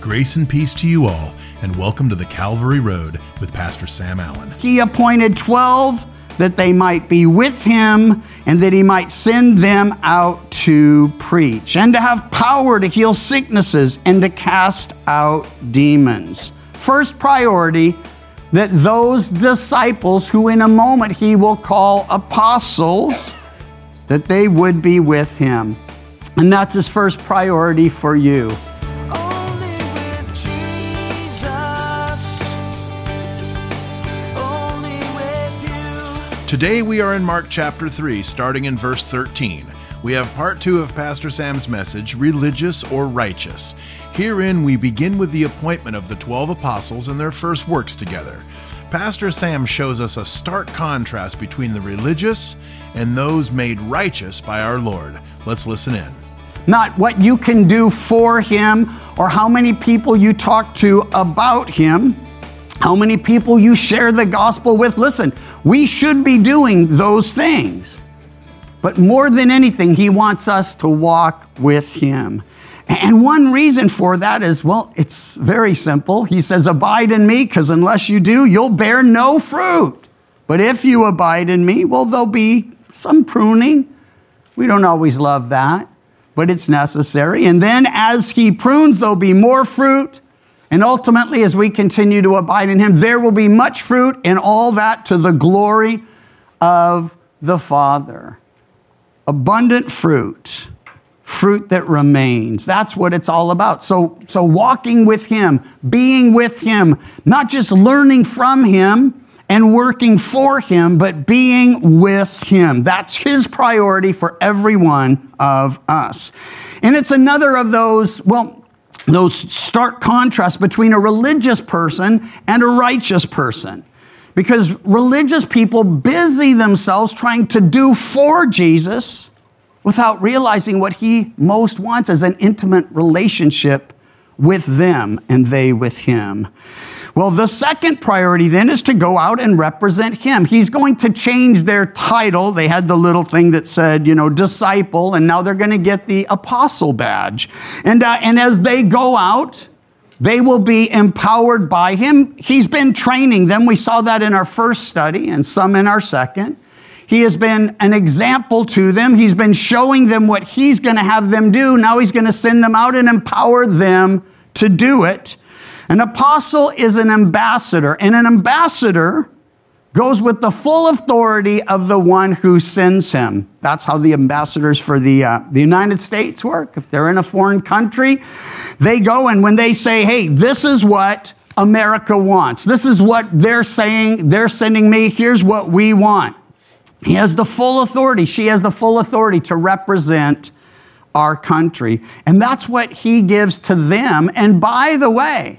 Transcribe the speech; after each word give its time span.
Grace 0.00 0.36
and 0.36 0.48
peace 0.48 0.72
to 0.72 0.88
you 0.88 1.04
all, 1.04 1.34
and 1.60 1.76
welcome 1.76 2.08
to 2.08 2.14
the 2.14 2.24
Calvary 2.24 2.80
Road 2.80 3.20
with 3.38 3.52
Pastor 3.52 3.86
Sam 3.86 4.18
Allen. 4.18 4.50
He 4.52 4.78
appointed 4.78 5.36
12 5.36 6.06
that 6.38 6.56
they 6.56 6.72
might 6.72 7.06
be 7.06 7.26
with 7.26 7.62
him 7.62 8.22
and 8.46 8.58
that 8.60 8.72
he 8.72 8.82
might 8.82 9.12
send 9.12 9.58
them 9.58 9.92
out 10.02 10.50
to 10.52 11.12
preach 11.18 11.76
and 11.76 11.92
to 11.92 12.00
have 12.00 12.30
power 12.30 12.80
to 12.80 12.86
heal 12.86 13.12
sicknesses 13.12 13.98
and 14.06 14.22
to 14.22 14.30
cast 14.30 14.94
out 15.06 15.46
demons. 15.70 16.52
First 16.72 17.18
priority 17.18 17.94
that 18.54 18.70
those 18.72 19.28
disciples 19.28 20.30
who 20.30 20.48
in 20.48 20.62
a 20.62 20.68
moment 20.68 21.12
he 21.12 21.36
will 21.36 21.56
call 21.56 22.06
apostles 22.08 23.34
that 24.06 24.24
they 24.24 24.48
would 24.48 24.80
be 24.80 24.98
with 24.98 25.36
him. 25.36 25.76
And 26.38 26.50
that's 26.50 26.72
his 26.72 26.88
first 26.88 27.18
priority 27.18 27.90
for 27.90 28.16
you. 28.16 28.50
Today 36.50 36.82
we 36.82 37.00
are 37.00 37.14
in 37.14 37.22
Mark 37.22 37.46
chapter 37.48 37.88
3, 37.88 38.24
starting 38.24 38.64
in 38.64 38.76
verse 38.76 39.04
13. 39.04 39.64
We 40.02 40.12
have 40.14 40.34
part 40.34 40.60
two 40.60 40.80
of 40.80 40.92
Pastor 40.96 41.30
Sam's 41.30 41.68
message, 41.68 42.16
Religious 42.16 42.82
or 42.90 43.06
Righteous. 43.06 43.76
Herein 44.14 44.64
we 44.64 44.74
begin 44.74 45.16
with 45.16 45.30
the 45.30 45.44
appointment 45.44 45.94
of 45.94 46.08
the 46.08 46.16
12 46.16 46.50
apostles 46.50 47.06
and 47.06 47.20
their 47.20 47.30
first 47.30 47.68
works 47.68 47.94
together. 47.94 48.40
Pastor 48.90 49.30
Sam 49.30 49.64
shows 49.64 50.00
us 50.00 50.16
a 50.16 50.24
stark 50.24 50.66
contrast 50.66 51.38
between 51.38 51.72
the 51.72 51.80
religious 51.82 52.56
and 52.94 53.16
those 53.16 53.52
made 53.52 53.80
righteous 53.82 54.40
by 54.40 54.60
our 54.60 54.80
Lord. 54.80 55.20
Let's 55.46 55.68
listen 55.68 55.94
in. 55.94 56.12
not 56.66 56.90
what 56.98 57.16
you 57.20 57.36
can 57.36 57.68
do 57.68 57.90
for 57.90 58.40
him 58.40 58.90
or 59.16 59.28
how 59.28 59.48
many 59.48 59.72
people 59.72 60.16
you 60.16 60.32
talk 60.32 60.74
to 60.74 61.02
about 61.12 61.70
him, 61.70 62.12
how 62.80 62.96
many 62.96 63.16
people 63.16 63.58
you 63.58 63.76
share 63.76 64.10
the 64.10 64.26
gospel 64.26 64.76
with. 64.76 64.96
Listen, 64.96 65.32
we 65.64 65.86
should 65.86 66.24
be 66.24 66.42
doing 66.42 66.96
those 66.96 67.32
things. 67.32 68.00
But 68.82 68.98
more 68.98 69.28
than 69.28 69.50
anything, 69.50 69.94
he 69.94 70.08
wants 70.08 70.48
us 70.48 70.74
to 70.76 70.88
walk 70.88 71.48
with 71.58 71.94
him. 71.94 72.42
And 72.88 73.22
one 73.22 73.52
reason 73.52 73.88
for 73.88 74.16
that 74.16 74.42
is, 74.42 74.64
well, 74.64 74.92
it's 74.96 75.36
very 75.36 75.74
simple. 75.74 76.24
He 76.24 76.40
says, 76.40 76.66
Abide 76.66 77.12
in 77.12 77.26
me, 77.26 77.44
because 77.44 77.70
unless 77.70 78.08
you 78.08 78.18
do, 78.18 78.46
you'll 78.46 78.70
bear 78.70 79.02
no 79.02 79.38
fruit. 79.38 80.08
But 80.46 80.60
if 80.60 80.84
you 80.84 81.04
abide 81.04 81.50
in 81.50 81.64
me, 81.64 81.84
well, 81.84 82.04
there'll 82.04 82.26
be 82.26 82.72
some 82.90 83.24
pruning. 83.24 83.94
We 84.56 84.66
don't 84.66 84.84
always 84.84 85.18
love 85.18 85.50
that, 85.50 85.88
but 86.34 86.50
it's 86.50 86.68
necessary. 86.68 87.44
And 87.44 87.62
then 87.62 87.86
as 87.88 88.30
he 88.30 88.50
prunes, 88.50 88.98
there'll 88.98 89.14
be 89.14 89.34
more 89.34 89.64
fruit. 89.64 90.20
And 90.70 90.84
ultimately, 90.84 91.42
as 91.42 91.56
we 91.56 91.68
continue 91.68 92.22
to 92.22 92.36
abide 92.36 92.68
in 92.68 92.78
him, 92.78 92.96
there 92.96 93.18
will 93.18 93.32
be 93.32 93.48
much 93.48 93.82
fruit, 93.82 94.20
and 94.24 94.38
all 94.38 94.72
that 94.72 95.04
to 95.06 95.18
the 95.18 95.32
glory 95.32 96.02
of 96.60 97.16
the 97.42 97.58
Father. 97.58 98.38
Abundant 99.26 99.90
fruit, 99.90 100.68
fruit 101.22 101.68
that 101.70 101.86
remains. 101.88 102.64
That's 102.64 102.96
what 102.96 103.12
it's 103.12 103.28
all 103.28 103.50
about. 103.50 103.82
So, 103.82 104.18
so 104.28 104.44
walking 104.44 105.06
with 105.06 105.26
him, 105.26 105.60
being 105.88 106.34
with 106.34 106.60
him, 106.60 106.98
not 107.24 107.48
just 107.48 107.72
learning 107.72 108.24
from 108.24 108.64
him 108.64 109.26
and 109.48 109.74
working 109.74 110.18
for 110.18 110.60
him, 110.60 110.98
but 110.98 111.26
being 111.26 112.00
with 112.00 112.44
him. 112.44 112.84
That's 112.84 113.16
his 113.16 113.48
priority 113.48 114.12
for 114.12 114.38
every 114.40 114.76
one 114.76 115.32
of 115.40 115.80
us. 115.88 116.30
And 116.82 116.94
it's 116.94 117.10
another 117.10 117.56
of 117.56 117.72
those, 117.72 118.24
well, 118.24 118.59
those 119.06 119.34
stark 119.34 120.00
contrasts 120.00 120.56
between 120.56 120.92
a 120.92 120.98
religious 120.98 121.60
person 121.60 122.28
and 122.46 122.62
a 122.62 122.66
righteous 122.66 123.24
person. 123.24 123.84
Because 124.34 124.72
religious 124.84 125.44
people 125.44 125.84
busy 125.84 126.54
themselves 126.54 127.12
trying 127.12 127.46
to 127.48 127.60
do 127.60 127.94
for 127.94 128.46
Jesus 128.46 129.30
without 129.82 130.20
realizing 130.22 130.78
what 130.78 130.94
he 130.94 131.32
most 131.36 131.80
wants 131.80 132.08
as 132.08 132.22
an 132.22 132.36
intimate 132.38 132.86
relationship 132.90 133.92
with 134.38 134.64
them 134.78 135.20
and 135.28 135.48
they 135.48 135.72
with 135.72 135.98
him. 135.98 136.48
Well, 137.14 137.30
the 137.30 137.46
second 137.46 138.00
priority 138.00 138.48
then 138.48 138.70
is 138.70 138.82
to 138.84 138.94
go 138.94 139.18
out 139.18 139.40
and 139.40 139.58
represent 139.58 140.16
him. 140.16 140.44
He's 140.44 140.70
going 140.70 140.96
to 140.96 141.12
change 141.12 141.64
their 141.64 141.86
title. 141.86 142.52
They 142.52 142.68
had 142.68 142.86
the 142.86 142.96
little 142.96 143.24
thing 143.24 143.50
that 143.50 143.66
said, 143.66 144.06
you 144.06 144.14
know, 144.14 144.28
disciple, 144.28 145.14
and 145.14 145.26
now 145.26 145.42
they're 145.42 145.54
going 145.54 145.70
to 145.70 145.78
get 145.78 146.06
the 146.06 146.26
apostle 146.30 146.92
badge. 146.92 147.48
And, 147.84 148.02
uh, 148.02 148.18
and 148.22 148.38
as 148.38 148.60
they 148.60 148.82
go 148.82 149.16
out, 149.16 149.68
they 150.20 150.40
will 150.40 150.58
be 150.58 150.90
empowered 150.90 151.68
by 151.68 151.94
him. 151.94 152.36
He's 152.36 152.66
been 152.66 152.92
training 152.92 153.46
them. 153.46 153.66
We 153.66 153.76
saw 153.76 154.02
that 154.02 154.22
in 154.22 154.34
our 154.34 154.44
first 154.44 154.84
study 154.84 155.30
and 155.30 155.44
some 155.44 155.74
in 155.74 155.86
our 155.86 156.00
second. 156.00 156.58
He 157.06 157.22
has 157.22 157.36
been 157.36 157.74
an 157.80 157.92
example 157.92 158.64
to 158.66 158.92
them. 158.92 159.16
He's 159.16 159.34
been 159.34 159.54
showing 159.54 160.06
them 160.06 160.28
what 160.28 160.44
he's 160.44 160.78
going 160.78 160.94
to 160.94 161.02
have 161.02 161.30
them 161.30 161.50
do. 161.50 161.76
Now 161.76 161.98
he's 161.98 162.12
going 162.12 162.26
to 162.26 162.32
send 162.32 162.62
them 162.62 162.76
out 162.76 162.94
and 162.94 163.08
empower 163.08 163.66
them 163.66 164.24
to 164.54 164.68
do 164.68 165.04
it. 165.04 165.36
An 165.90 166.00
apostle 166.00 166.70
is 166.76 166.94
an 166.94 167.10
ambassador, 167.10 167.96
and 167.98 168.14
an 168.14 168.24
ambassador 168.24 169.28
goes 169.92 170.22
with 170.22 170.40
the 170.40 170.52
full 170.52 170.88
authority 170.88 171.64
of 171.64 171.88
the 171.88 171.98
one 171.98 172.30
who 172.30 172.60
sends 172.60 173.10
him. 173.10 173.50
That's 173.60 173.86
how 173.86 173.98
the 173.98 174.12
ambassadors 174.12 174.78
for 174.78 175.00
the, 175.00 175.24
uh, 175.24 175.40
the 175.50 175.60
United 175.60 176.00
States 176.00 176.44
work. 176.44 176.76
If 176.76 176.88
they're 176.90 177.10
in 177.10 177.18
a 177.18 177.24
foreign 177.24 177.60
country, 177.60 178.22
they 178.78 179.00
go 179.00 179.26
and 179.26 179.42
when 179.42 179.56
they 179.56 179.72
say, 179.72 180.04
hey, 180.04 180.28
this 180.28 180.64
is 180.64 180.84
what 180.84 181.32
America 181.56 182.16
wants, 182.16 182.62
this 182.62 182.84
is 182.84 183.02
what 183.02 183.26
they're 183.32 183.64
saying, 183.64 184.28
they're 184.28 184.48
sending 184.48 184.92
me, 184.92 185.10
here's 185.10 185.42
what 185.42 185.70
we 185.70 185.92
want. 185.92 186.36
He 187.02 187.14
has 187.14 187.34
the 187.34 187.44
full 187.44 187.82
authority, 187.82 188.26
she 188.26 188.46
has 188.46 188.62
the 188.62 188.70
full 188.70 189.00
authority 189.00 189.40
to 189.40 189.56
represent 189.56 190.52
our 191.16 191.34
country. 191.34 192.00
And 192.26 192.40
that's 192.40 192.68
what 192.68 192.92
he 192.92 193.22
gives 193.22 193.58
to 193.58 193.74
them. 193.74 194.30
And 194.36 194.60
by 194.60 194.96
the 194.96 195.10
way, 195.10 195.58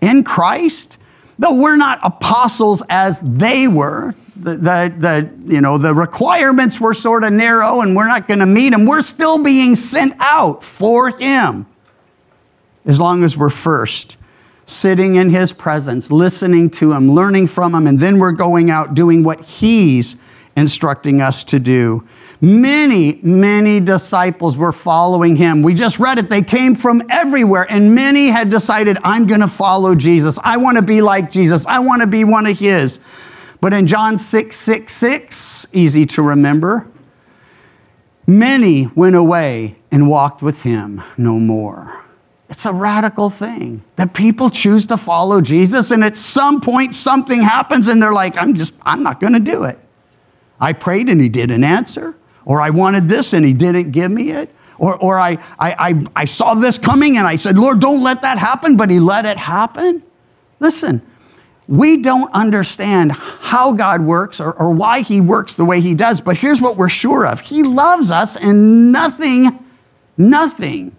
in 0.00 0.24
Christ, 0.24 0.98
though 1.38 1.54
we're 1.54 1.76
not 1.76 2.00
apostles 2.02 2.82
as 2.88 3.20
they 3.20 3.68
were, 3.68 4.14
the, 4.36 4.56
the, 4.56 4.94
the, 4.98 5.54
you 5.54 5.60
know, 5.60 5.78
the 5.78 5.94
requirements 5.94 6.80
were 6.80 6.94
sort 6.94 7.24
of 7.24 7.32
narrow 7.32 7.80
and 7.80 7.96
we're 7.96 8.08
not 8.08 8.28
going 8.28 8.40
to 8.40 8.46
meet 8.46 8.70
them, 8.70 8.86
we're 8.86 9.02
still 9.02 9.38
being 9.38 9.74
sent 9.74 10.14
out 10.20 10.62
for 10.62 11.10
him 11.10 11.66
as 12.84 13.00
long 13.00 13.24
as 13.24 13.36
we're 13.36 13.50
first 13.50 14.16
sitting 14.66 15.14
in 15.14 15.30
his 15.30 15.52
presence, 15.52 16.10
listening 16.10 16.68
to 16.68 16.92
him, 16.92 17.10
learning 17.10 17.46
from 17.46 17.74
him, 17.74 17.86
and 17.86 18.00
then 18.00 18.18
we're 18.18 18.32
going 18.32 18.68
out 18.68 18.94
doing 18.94 19.22
what 19.22 19.40
he's 19.42 20.16
instructing 20.56 21.20
us 21.20 21.44
to 21.44 21.58
do. 21.58 22.06
Many, 22.40 23.18
many 23.22 23.80
disciples 23.80 24.56
were 24.56 24.72
following 24.72 25.36
him. 25.36 25.62
We 25.62 25.74
just 25.74 25.98
read 25.98 26.18
it. 26.18 26.28
They 26.28 26.42
came 26.42 26.74
from 26.74 27.02
everywhere, 27.08 27.66
and 27.68 27.94
many 27.94 28.28
had 28.28 28.50
decided, 28.50 28.98
I'm 29.02 29.26
going 29.26 29.40
to 29.40 29.48
follow 29.48 29.94
Jesus. 29.94 30.38
I 30.44 30.58
want 30.58 30.76
to 30.76 30.82
be 30.82 31.00
like 31.00 31.30
Jesus. 31.30 31.66
I 31.66 31.78
want 31.78 32.02
to 32.02 32.06
be 32.06 32.24
one 32.24 32.46
of 32.46 32.58
his. 32.58 33.00
But 33.60 33.72
in 33.72 33.86
John 33.86 34.18
6 34.18 34.54
6 34.54 34.92
6, 34.92 35.66
easy 35.72 36.04
to 36.06 36.22
remember, 36.22 36.86
many 38.26 38.88
went 38.94 39.16
away 39.16 39.76
and 39.90 40.08
walked 40.08 40.42
with 40.42 40.62
him 40.62 41.02
no 41.16 41.40
more. 41.40 42.04
It's 42.48 42.66
a 42.66 42.72
radical 42.72 43.28
thing 43.30 43.82
that 43.96 44.14
people 44.14 44.50
choose 44.50 44.86
to 44.88 44.96
follow 44.96 45.40
Jesus, 45.40 45.90
and 45.90 46.04
at 46.04 46.16
some 46.16 46.60
point 46.60 46.94
something 46.94 47.40
happens, 47.40 47.88
and 47.88 48.00
they're 48.00 48.12
like, 48.12 48.36
I'm 48.36 48.54
just, 48.54 48.74
I'm 48.82 49.02
not 49.02 49.20
going 49.20 49.32
to 49.32 49.40
do 49.40 49.64
it. 49.64 49.78
I 50.60 50.72
prayed 50.72 51.08
and 51.08 51.20
he 51.20 51.28
didn't 51.28 51.64
answer, 51.64 52.14
or 52.46 52.62
I 52.62 52.70
wanted 52.70 53.08
this 53.08 53.34
and 53.34 53.44
he 53.44 53.52
didn't 53.52 53.90
give 53.90 54.10
me 54.10 54.30
it. 54.30 54.50
Or, 54.78 54.96
or 54.96 55.18
I, 55.18 55.32
I, 55.58 55.74
I, 55.78 56.06
I 56.14 56.24
saw 56.24 56.54
this 56.54 56.78
coming 56.78 57.18
and 57.18 57.26
I 57.26 57.36
said, 57.36 57.58
Lord, 57.58 57.80
don't 57.80 58.02
let 58.02 58.22
that 58.22 58.38
happen, 58.38 58.76
but 58.76 58.88
he 58.88 59.00
let 59.00 59.26
it 59.26 59.36
happen. 59.36 60.02
Listen, 60.60 61.02
we 61.68 62.00
don't 62.00 62.32
understand 62.32 63.12
how 63.12 63.72
God 63.72 64.02
works 64.02 64.40
or, 64.40 64.52
or 64.52 64.70
why 64.70 65.00
he 65.00 65.20
works 65.20 65.54
the 65.54 65.64
way 65.64 65.80
he 65.80 65.94
does, 65.94 66.20
but 66.20 66.36
here's 66.36 66.60
what 66.60 66.76
we're 66.76 66.88
sure 66.88 67.26
of 67.26 67.40
He 67.40 67.62
loves 67.62 68.10
us, 68.10 68.36
and 68.36 68.92
nothing, 68.92 69.64
nothing 70.16 70.94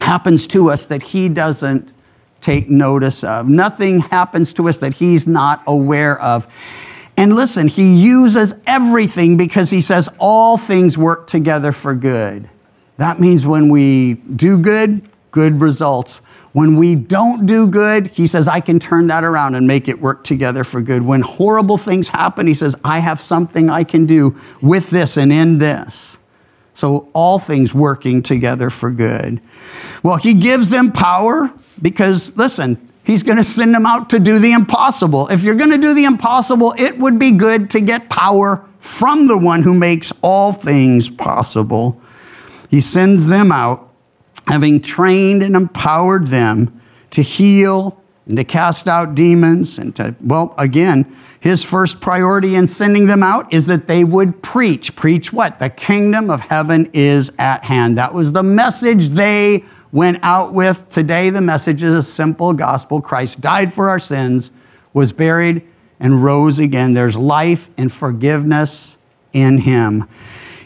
happens 0.00 0.46
to 0.48 0.70
us 0.70 0.86
that 0.86 1.02
he 1.02 1.28
doesn't 1.28 1.92
take 2.40 2.68
notice 2.68 3.24
of. 3.24 3.48
Nothing 3.48 4.00
happens 4.00 4.54
to 4.54 4.68
us 4.68 4.78
that 4.78 4.94
he's 4.94 5.26
not 5.26 5.62
aware 5.66 6.20
of. 6.20 6.46
And 7.16 7.34
listen, 7.34 7.68
he 7.68 7.96
uses 7.96 8.54
everything 8.66 9.36
because 9.36 9.70
he 9.70 9.80
says 9.80 10.08
all 10.18 10.58
things 10.58 10.98
work 10.98 11.26
together 11.26 11.72
for 11.72 11.94
good. 11.94 12.48
That 12.98 13.20
means 13.20 13.46
when 13.46 13.70
we 13.70 14.14
do 14.14 14.58
good, 14.58 15.02
good 15.30 15.60
results. 15.60 16.20
When 16.52 16.76
we 16.76 16.94
don't 16.94 17.44
do 17.44 17.68
good, 17.68 18.08
he 18.08 18.26
says, 18.26 18.48
I 18.48 18.60
can 18.60 18.78
turn 18.78 19.08
that 19.08 19.24
around 19.24 19.54
and 19.54 19.66
make 19.66 19.88
it 19.88 20.00
work 20.00 20.24
together 20.24 20.64
for 20.64 20.80
good. 20.80 21.02
When 21.02 21.20
horrible 21.20 21.76
things 21.76 22.08
happen, 22.08 22.46
he 22.46 22.54
says, 22.54 22.74
I 22.82 23.00
have 23.00 23.20
something 23.20 23.68
I 23.68 23.84
can 23.84 24.06
do 24.06 24.38
with 24.62 24.88
this 24.88 25.18
and 25.18 25.30
in 25.30 25.58
this. 25.58 26.16
So 26.74 27.08
all 27.12 27.38
things 27.38 27.74
working 27.74 28.22
together 28.22 28.70
for 28.70 28.90
good. 28.90 29.40
Well, 30.02 30.16
he 30.16 30.34
gives 30.34 30.70
them 30.70 30.92
power 30.92 31.52
because 31.80 32.36
listen, 32.36 32.85
he's 33.06 33.22
going 33.22 33.38
to 33.38 33.44
send 33.44 33.72
them 33.74 33.86
out 33.86 34.10
to 34.10 34.18
do 34.18 34.38
the 34.38 34.52
impossible. 34.52 35.28
If 35.28 35.42
you're 35.42 35.54
going 35.54 35.70
to 35.70 35.78
do 35.78 35.94
the 35.94 36.04
impossible, 36.04 36.74
it 36.76 36.98
would 36.98 37.18
be 37.18 37.30
good 37.30 37.70
to 37.70 37.80
get 37.80 38.10
power 38.10 38.64
from 38.80 39.28
the 39.28 39.38
one 39.38 39.62
who 39.62 39.78
makes 39.78 40.12
all 40.22 40.52
things 40.52 41.08
possible. 41.08 42.00
He 42.68 42.80
sends 42.80 43.28
them 43.28 43.52
out, 43.52 43.92
having 44.46 44.80
trained 44.80 45.42
and 45.42 45.54
empowered 45.54 46.26
them 46.26 46.80
to 47.12 47.22
heal 47.22 48.02
and 48.26 48.36
to 48.36 48.44
cast 48.44 48.88
out 48.88 49.14
demons 49.14 49.78
and 49.78 49.94
to, 49.96 50.16
well, 50.20 50.54
again, 50.58 51.16
his 51.38 51.62
first 51.62 52.00
priority 52.00 52.56
in 52.56 52.66
sending 52.66 53.06
them 53.06 53.22
out 53.22 53.52
is 53.52 53.66
that 53.66 53.86
they 53.86 54.02
would 54.02 54.42
preach. 54.42 54.96
Preach 54.96 55.32
what? 55.32 55.60
The 55.60 55.70
kingdom 55.70 56.28
of 56.28 56.40
heaven 56.40 56.90
is 56.92 57.30
at 57.38 57.64
hand. 57.64 57.98
That 57.98 58.12
was 58.12 58.32
the 58.32 58.42
message 58.42 59.10
they 59.10 59.64
went 59.96 60.18
out 60.22 60.52
with. 60.52 60.90
Today, 60.90 61.30
the 61.30 61.40
message 61.40 61.82
is 61.82 61.94
a 61.94 62.02
simple 62.02 62.52
gospel 62.52 63.00
Christ 63.00 63.40
died 63.40 63.72
for 63.72 63.88
our 63.88 63.98
sins, 63.98 64.50
was 64.92 65.10
buried, 65.10 65.62
and 65.98 66.22
rose 66.22 66.58
again. 66.58 66.92
There's 66.92 67.16
life 67.16 67.70
and 67.78 67.90
forgiveness 67.90 68.98
in 69.32 69.58
him. 69.58 70.06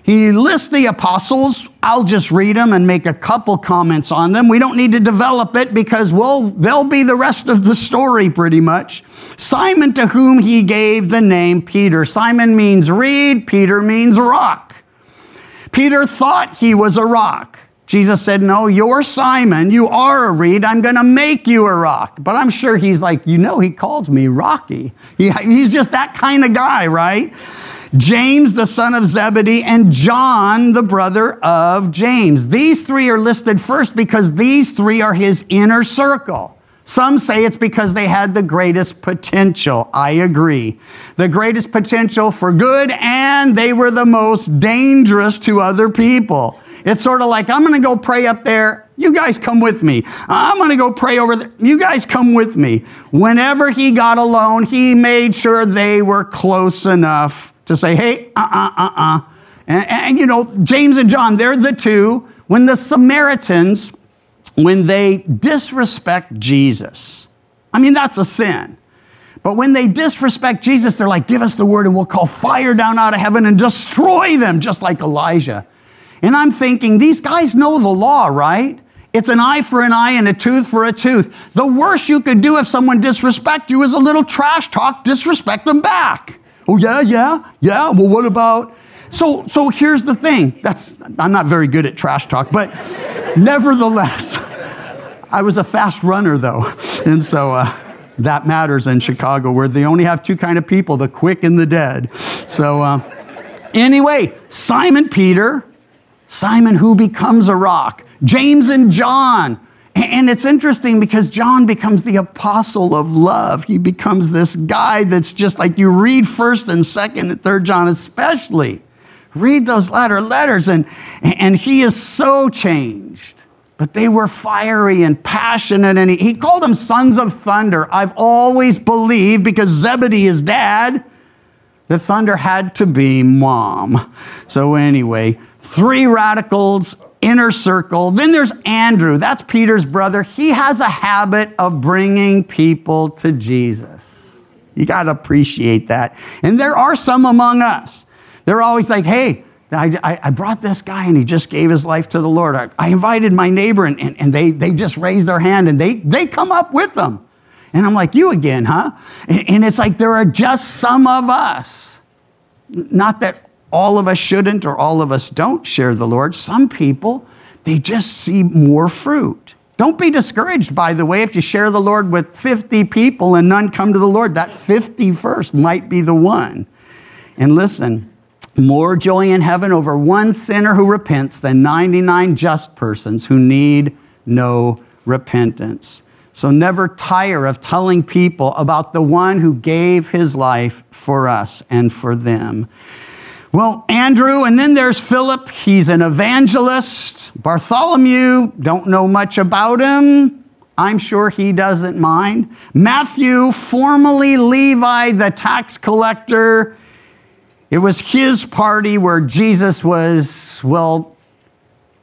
He 0.03 0.33
lists 0.33 0.71
the 0.71 0.87
apostles. 0.87 1.69
I'll 1.81 2.03
just 2.03 2.33
read 2.33 2.57
them 2.57 2.73
and 2.73 2.89
make 2.89 3.07
a 3.07 3.15
couple 3.15 3.57
comments 3.57 4.11
on 4.11 4.33
them. 4.33 4.49
We 4.49 4.59
don't 4.59 4.77
need 4.77 4.91
to 4.93 5.01
develop 5.01 5.55
it 5.55 5.73
because 5.73 6.13
we'll, 6.13 6.49
they'll 6.49 6.83
be 6.83 7.05
the 7.05 7.15
rest 7.15 7.49
of 7.49 7.65
the 7.65 7.77
story 7.77 8.29
pretty 8.31 8.61
much. 8.61 9.05
Simon, 9.39 9.93
to 9.95 10.09
whom 10.09 10.41
he 10.41 10.65
gave 10.65 11.11
the 11.11 11.21
name 11.21 11.63
Peter. 11.63 12.05
Simon 12.05 12.57
means 12.57 12.91
reed, 12.91 13.47
Peter 13.47 13.81
means 13.81 14.19
rock. 14.19 14.75
Peter 15.71 16.05
thought 16.05 16.59
he 16.59 16.75
was 16.75 16.97
a 16.97 17.07
rock. 17.07 17.60
Jesus 17.91 18.23
said, 18.23 18.41
No, 18.41 18.69
you're 18.69 19.03
Simon. 19.03 19.73
You 19.73 19.89
are 19.89 20.27
a 20.27 20.31
reed. 20.31 20.65
I'm 20.65 20.81
going 20.81 20.95
to 20.95 21.03
make 21.03 21.49
you 21.49 21.67
a 21.67 21.75
rock. 21.75 22.19
But 22.21 22.37
I'm 22.37 22.49
sure 22.49 22.77
he's 22.77 23.03
like, 23.03 23.27
You 23.27 23.37
know, 23.37 23.59
he 23.59 23.71
calls 23.71 24.09
me 24.09 24.29
Rocky. 24.29 24.93
He, 25.19 25.33
he's 25.33 25.73
just 25.73 25.91
that 25.91 26.15
kind 26.15 26.45
of 26.45 26.53
guy, 26.53 26.87
right? 26.87 27.35
James, 27.97 28.55
the 28.55 28.69
son 28.69 28.95
of 28.95 29.07
Zebedee, 29.07 29.65
and 29.65 29.91
John, 29.91 30.73
the 30.73 30.85
brother 30.85 31.45
of 31.45 31.91
James. 31.91 32.47
These 32.47 32.87
three 32.87 33.11
are 33.11 33.19
listed 33.19 33.61
first 33.61 33.97
because 33.97 34.37
these 34.37 34.71
three 34.71 35.03
are 35.03 35.15
his 35.15 35.45
inner 35.49 35.83
circle. 35.83 36.57
Some 36.85 37.19
say 37.19 37.45
it's 37.45 37.57
because 37.57 37.95
they 37.95 38.07
had 38.07 38.35
the 38.35 38.43
greatest 38.45 39.03
potential. 39.03 39.91
I 39.93 40.13
agree. 40.13 40.79
The 41.17 41.27
greatest 41.27 41.73
potential 41.73 42.31
for 42.31 42.53
good, 42.53 42.93
and 43.01 43.57
they 43.57 43.73
were 43.73 43.91
the 43.91 44.07
most 44.07 44.61
dangerous 44.61 45.41
to 45.41 45.59
other 45.59 45.89
people. 45.89 46.61
It's 46.85 47.03
sort 47.03 47.23
of 47.23 47.29
like, 47.29 47.51
I'm 47.51 47.63
going 47.67 47.81
to 47.81 47.87
go 47.87 47.97
pray 47.97 48.27
up 48.27 48.45
there. 48.45 48.89
You 48.97 49.13
guys 49.13 49.39
come 49.39 49.61
with 49.61 49.83
me. 49.83 50.03
I'm 50.29 50.59
going 50.59 50.71
to 50.71 50.77
go 50.77 50.93
pray 50.93 51.19
over 51.19 51.37
there. 51.37 51.51
You 51.59 51.79
guys 51.79 52.05
come 52.05 52.35
with 52.35 52.57
me. 52.57 52.85
Whenever 53.13 53.71
he 53.71 53.93
got 53.93 54.19
alone, 54.19 54.65
he 54.65 54.95
made 54.95 55.35
sure 55.35 55.65
they 55.65 56.03
were 56.03 56.25
close 56.25 56.87
enough 56.87 57.53
to 57.67 57.77
say, 57.77 57.97
hey, 57.97 58.33
uh 58.37 58.49
uh 58.53 58.71
uh 58.77 58.91
uh. 58.97 59.21
And, 59.67 59.89
and, 59.89 60.19
you 60.19 60.27
know, 60.27 60.55
James 60.65 60.97
and 60.97 61.09
John, 61.09 61.37
they're 61.37 61.57
the 61.57 61.73
two. 61.73 62.29
When 62.47 62.67
the 62.67 62.77
Samaritans, 62.77 63.97
when 64.57 64.87
they 64.87 65.19
disrespect 65.19 66.39
Jesus, 66.39 67.29
I 67.73 67.79
mean, 67.79 67.95
that's 67.95 68.19
a 68.19 68.25
sin. 68.25 68.77
But 69.43 69.57
when 69.57 69.73
they 69.73 69.87
disrespect 69.87 70.63
Jesus, 70.63 70.95
they're 70.95 71.09
like, 71.09 71.27
give 71.27 71.41
us 71.41 71.55
the 71.55 71.65
word 71.65 71.87
and 71.87 71.95
we'll 71.95 72.07
call 72.07 72.27
fire 72.27 72.75
down 72.75 72.99
out 72.99 73.15
of 73.15 73.21
heaven 73.21 73.47
and 73.47 73.59
destroy 73.59 74.37
them, 74.37 74.61
just 74.61 74.83
like 74.83 75.01
Elijah. 75.01 75.67
And 76.23 76.37
I'm 76.37 76.51
thinking, 76.51 76.99
these 76.99 77.21
guys 77.21 77.55
know 77.55 77.79
the 77.79 77.89
law, 77.89 78.27
right? 78.27 78.79
It's 79.13 79.29
an 79.29 79.41
eye 79.41 79.63
for 79.63 79.83
an 79.83 79.93
eye 79.93 80.13
and 80.13 80.29
a 80.29 80.33
tooth 80.33 80.69
for 80.69 80.85
a 80.85 80.93
tooth. 80.93 81.53
The 81.55 81.67
worst 81.67 82.09
you 82.09 82.21
could 82.21 82.41
do 82.41 82.59
if 82.59 82.67
someone 82.67 83.01
disrespect 83.01 83.71
you 83.71 83.83
is 83.83 83.93
a 83.93 83.99
little 83.99 84.25
trash 84.25 84.69
talk, 84.69 85.03
disrespect 85.03 85.67
them 85.67 85.81
back. 85.81 86.39
Oh 86.69 86.77
yeah, 86.77 87.01
yeah, 87.01 87.51
yeah. 87.61 87.91
Well, 87.91 88.09
what 88.09 88.25
about? 88.25 88.77
So, 89.11 89.45
so 89.49 89.71
here's 89.71 90.05
the 90.05 90.15
thing. 90.15 90.61
That's 90.63 90.97
I'm 91.19 91.33
not 91.33 91.47
very 91.47 91.67
good 91.67 91.87
at 91.87 91.97
trash 91.97 92.27
talk, 92.27 92.53
but 92.53 92.69
nevertheless, 93.37 94.37
I 95.33 95.43
was 95.43 95.57
a 95.57 95.65
fast 95.65 96.05
runner 96.05 96.39
though, 96.39 96.73
and 97.07 97.25
so 97.25 97.51
uh, 97.51 97.77
that 98.19 98.47
matters 98.47 98.87
in 98.87 99.01
Chicago, 99.01 99.51
where 99.51 99.67
they 99.67 99.85
only 99.85 100.05
have 100.05 100.23
two 100.23 100.37
kind 100.37 100.57
of 100.57 100.67
people: 100.69 100.97
the 100.97 101.09
quick 101.09 101.43
and 101.43 101.59
the 101.59 101.67
dead. 101.67 102.15
So, 102.15 102.83
uh, 102.83 103.01
anyway, 103.75 104.33
Simon 104.49 105.09
Peter 105.09 105.65
Simon, 106.33 106.77
who 106.77 106.95
becomes 106.95 107.49
a 107.49 107.57
rock, 107.57 108.07
James 108.23 108.69
and 108.69 108.93
John. 108.93 109.59
And 109.97 110.31
it's 110.31 110.45
interesting 110.45 111.01
because 111.01 111.29
John 111.29 111.67
becomes 111.67 112.05
the 112.05 112.17
apostle 112.17 112.95
of 112.95 113.11
love. 113.11 113.65
He 113.65 113.79
becomes 113.79 114.31
this 114.31 114.55
guy 114.55 115.03
that's 115.03 115.33
just 115.33 115.59
like 115.59 115.77
you 115.77 115.91
read 115.91 116.29
first 116.29 116.69
and 116.69 116.87
second 116.87 117.33
and 117.33 117.43
third 117.43 117.65
John, 117.65 117.89
especially. 117.89 118.81
Read 119.35 119.67
those 119.67 119.91
latter 119.91 120.21
letters, 120.21 120.69
and, 120.69 120.87
and 121.21 121.57
he 121.57 121.81
is 121.81 122.01
so 122.01 122.49
changed. 122.49 123.35
But 123.77 123.93
they 123.93 124.09
were 124.09 124.29
fiery 124.29 125.03
and 125.03 125.21
passionate, 125.25 125.97
and 125.97 126.09
he, 126.09 126.17
he 126.17 126.35
called 126.35 126.63
them 126.63 126.75
sons 126.75 127.19
of 127.19 127.33
thunder. 127.33 127.93
I've 127.93 128.13
always 128.17 128.79
believed 128.79 129.43
because 129.43 129.69
Zebedee 129.69 130.27
is 130.27 130.43
dad, 130.43 131.05
the 131.89 131.99
thunder 131.99 132.37
had 132.37 132.77
to 132.77 132.87
be 132.87 133.25
mom. 133.25 134.15
So, 134.47 134.77
anyway, 134.77 135.41
three 135.61 136.07
radicals, 136.07 137.03
inner 137.21 137.51
circle. 137.51 138.11
Then 138.11 138.33
there's 138.33 138.53
Andrew, 138.65 139.19
that's 139.19 139.43
Peter's 139.43 139.85
brother. 139.85 140.23
He 140.23 140.51
has 140.51 140.81
a 140.81 140.89
habit 140.89 141.51
of 141.59 141.81
bringing 141.81 142.45
people 142.45 143.11
to 143.11 143.33
Jesus. 143.33 144.45
You 144.75 144.87
got 144.87 145.05
to 145.05 145.11
appreciate 145.11 145.89
that. 145.89 146.17
And 146.43 146.59
there 146.59 146.77
are 146.77 146.97
some 146.97 147.25
among 147.25 147.61
us. 147.61 148.07
They're 148.47 148.63
always 148.63 148.89
like, 148.89 149.05
hey, 149.05 149.45
I, 149.73 150.19
I, 150.23 150.31
brought 150.31 150.63
this 150.63 150.83
guy 150.83 151.07
and 151.07 151.17
he 151.17 151.25
just 151.25 151.49
gave 151.49 151.71
his 151.71 151.87
life 151.87 152.09
to 152.11 152.21
the 152.21 152.29
Lord. 152.29 152.57
I, 152.57 152.71
I 152.77 152.89
invited 152.89 153.33
my 153.33 153.51
neighbor 153.51 153.85
and, 153.85 154.01
and, 154.01 154.21
and, 154.21 154.33
they, 154.33 154.51
they 154.51 154.73
just 154.73 154.97
raised 154.97 155.29
their 155.29 155.39
hand 155.39 155.69
and 155.69 155.81
they, 155.81 155.95
they 155.95 156.27
come 156.27 156.51
up 156.51 156.73
with 156.73 156.95
them. 156.95 157.25
And 157.73 157.87
I'm 157.87 157.95
like, 157.95 158.17
you 158.17 158.33
again, 158.33 158.65
huh? 158.65 158.91
And, 159.29 159.49
and 159.49 159.65
it's 159.65 159.79
like 159.79 159.97
there 159.97 160.15
are 160.15 160.25
just 160.25 160.77
some 160.77 161.07
of 161.07 161.29
us. 161.29 162.01
Not 162.69 163.21
that 163.21 163.50
all 163.73 163.99
of 163.99 164.09
us 164.09 164.19
shouldn't 164.19 164.65
or 164.65 164.77
all 164.77 165.01
of 165.01 165.13
us 165.13 165.31
don't 165.31 165.67
share 165.67 165.95
the 165.95 166.07
Lord. 166.07 166.35
Some 166.35 166.69
people, 166.69 167.27
they 167.65 167.79
just 167.79 168.17
see 168.17 168.43
more 168.43 168.89
fruit. 168.89 169.55
Don't 169.77 169.99
be 169.99 170.11
discouraged, 170.11 170.75
by 170.75 170.93
the 170.93 171.07
way, 171.07 171.23
if 171.23 171.35
you 171.35 171.41
share 171.41 171.71
the 171.71 171.81
Lord 171.81 172.13
with 172.13 172.37
50 172.37 172.85
people 172.85 173.35
and 173.35 173.49
none 173.49 173.71
come 173.71 173.93
to 173.93 173.99
the 173.99 174.07
Lord. 174.07 174.35
That 174.35 174.51
51st 174.51 175.55
might 175.55 175.89
be 175.89 176.03
the 176.03 176.15
one. 176.15 176.67
And 177.39 177.55
listen, 177.55 178.13
more 178.59 178.97
joy 178.97 179.31
in 179.31 179.41
heaven 179.41 179.73
over 179.73 179.97
one 179.97 180.33
sinner 180.33 180.75
who 180.75 180.85
repents 180.85 181.41
than 181.41 181.63
99 181.63 182.37
just 182.37 182.77
persons 182.77 183.27
who 183.27 183.39
need 183.39 183.97
no 184.27 184.83
repentance. 185.07 186.03
So 186.33 186.51
never 186.51 186.89
tire 186.89 187.47
of 187.47 187.61
telling 187.61 188.03
people 188.03 188.55
about 188.57 188.93
the 188.93 189.03
one 189.03 189.41
who 189.41 189.55
gave 189.55 190.11
his 190.11 190.37
life 190.37 190.83
for 190.91 191.29
us 191.29 191.63
and 191.71 191.93
for 191.93 192.15
them. 192.15 192.69
Well, 193.53 193.85
Andrew, 193.89 194.45
and 194.45 194.57
then 194.57 194.75
there's 194.75 195.01
Philip. 195.01 195.49
He's 195.49 195.89
an 195.89 196.03
evangelist. 196.03 197.33
Bartholomew, 197.43 198.53
don't 198.61 198.87
know 198.87 199.09
much 199.09 199.39
about 199.39 199.81
him. 199.81 200.45
I'm 200.79 200.99
sure 200.99 201.31
he 201.31 201.53
doesn't 201.53 201.99
mind. 201.99 202.55
Matthew, 202.73 203.51
formerly 203.51 204.37
Levi, 204.37 205.13
the 205.13 205.31
tax 205.31 205.77
collector. 205.79 206.77
It 207.71 207.79
was 207.79 208.13
his 208.13 208.45
party 208.45 208.97
where 208.99 209.21
Jesus 209.21 209.85
was, 209.85 210.61
well, 210.63 211.17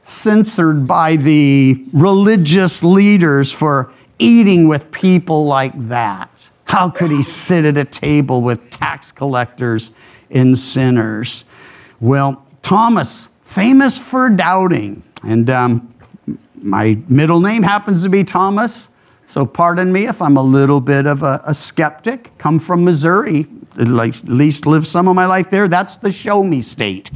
censored 0.02 0.86
by 0.86 1.16
the 1.16 1.82
religious 1.94 2.84
leaders 2.84 3.52
for 3.52 3.90
eating 4.18 4.68
with 4.68 4.92
people 4.92 5.46
like 5.46 5.72
that. 5.88 6.30
How 6.64 6.90
could 6.90 7.10
he 7.10 7.22
sit 7.22 7.64
at 7.64 7.78
a 7.78 7.84
table 7.84 8.42
with 8.42 8.68
tax 8.68 9.12
collectors 9.12 9.92
and 10.30 10.58
sinners? 10.58 11.44
Well, 12.00 12.46
Thomas, 12.62 13.28
famous 13.42 13.98
for 13.98 14.30
doubting, 14.30 15.02
and 15.22 15.48
um, 15.50 15.94
my 16.54 16.98
middle 17.08 17.40
name 17.40 17.62
happens 17.62 18.02
to 18.02 18.08
be 18.08 18.24
Thomas, 18.24 18.88
so 19.28 19.44
pardon 19.44 19.92
me 19.92 20.06
if 20.06 20.22
I'm 20.22 20.36
a 20.36 20.42
little 20.42 20.80
bit 20.80 21.06
of 21.06 21.22
a, 21.22 21.42
a 21.44 21.54
skeptic. 21.54 22.36
Come 22.38 22.58
from 22.58 22.84
Missouri, 22.84 23.46
at 23.78 23.88
least 23.88 24.66
live 24.66 24.86
some 24.86 25.06
of 25.06 25.14
my 25.14 25.26
life 25.26 25.50
there. 25.50 25.68
That's 25.68 25.98
the 25.98 26.10
show 26.10 26.42
me 26.42 26.62
state. 26.62 27.10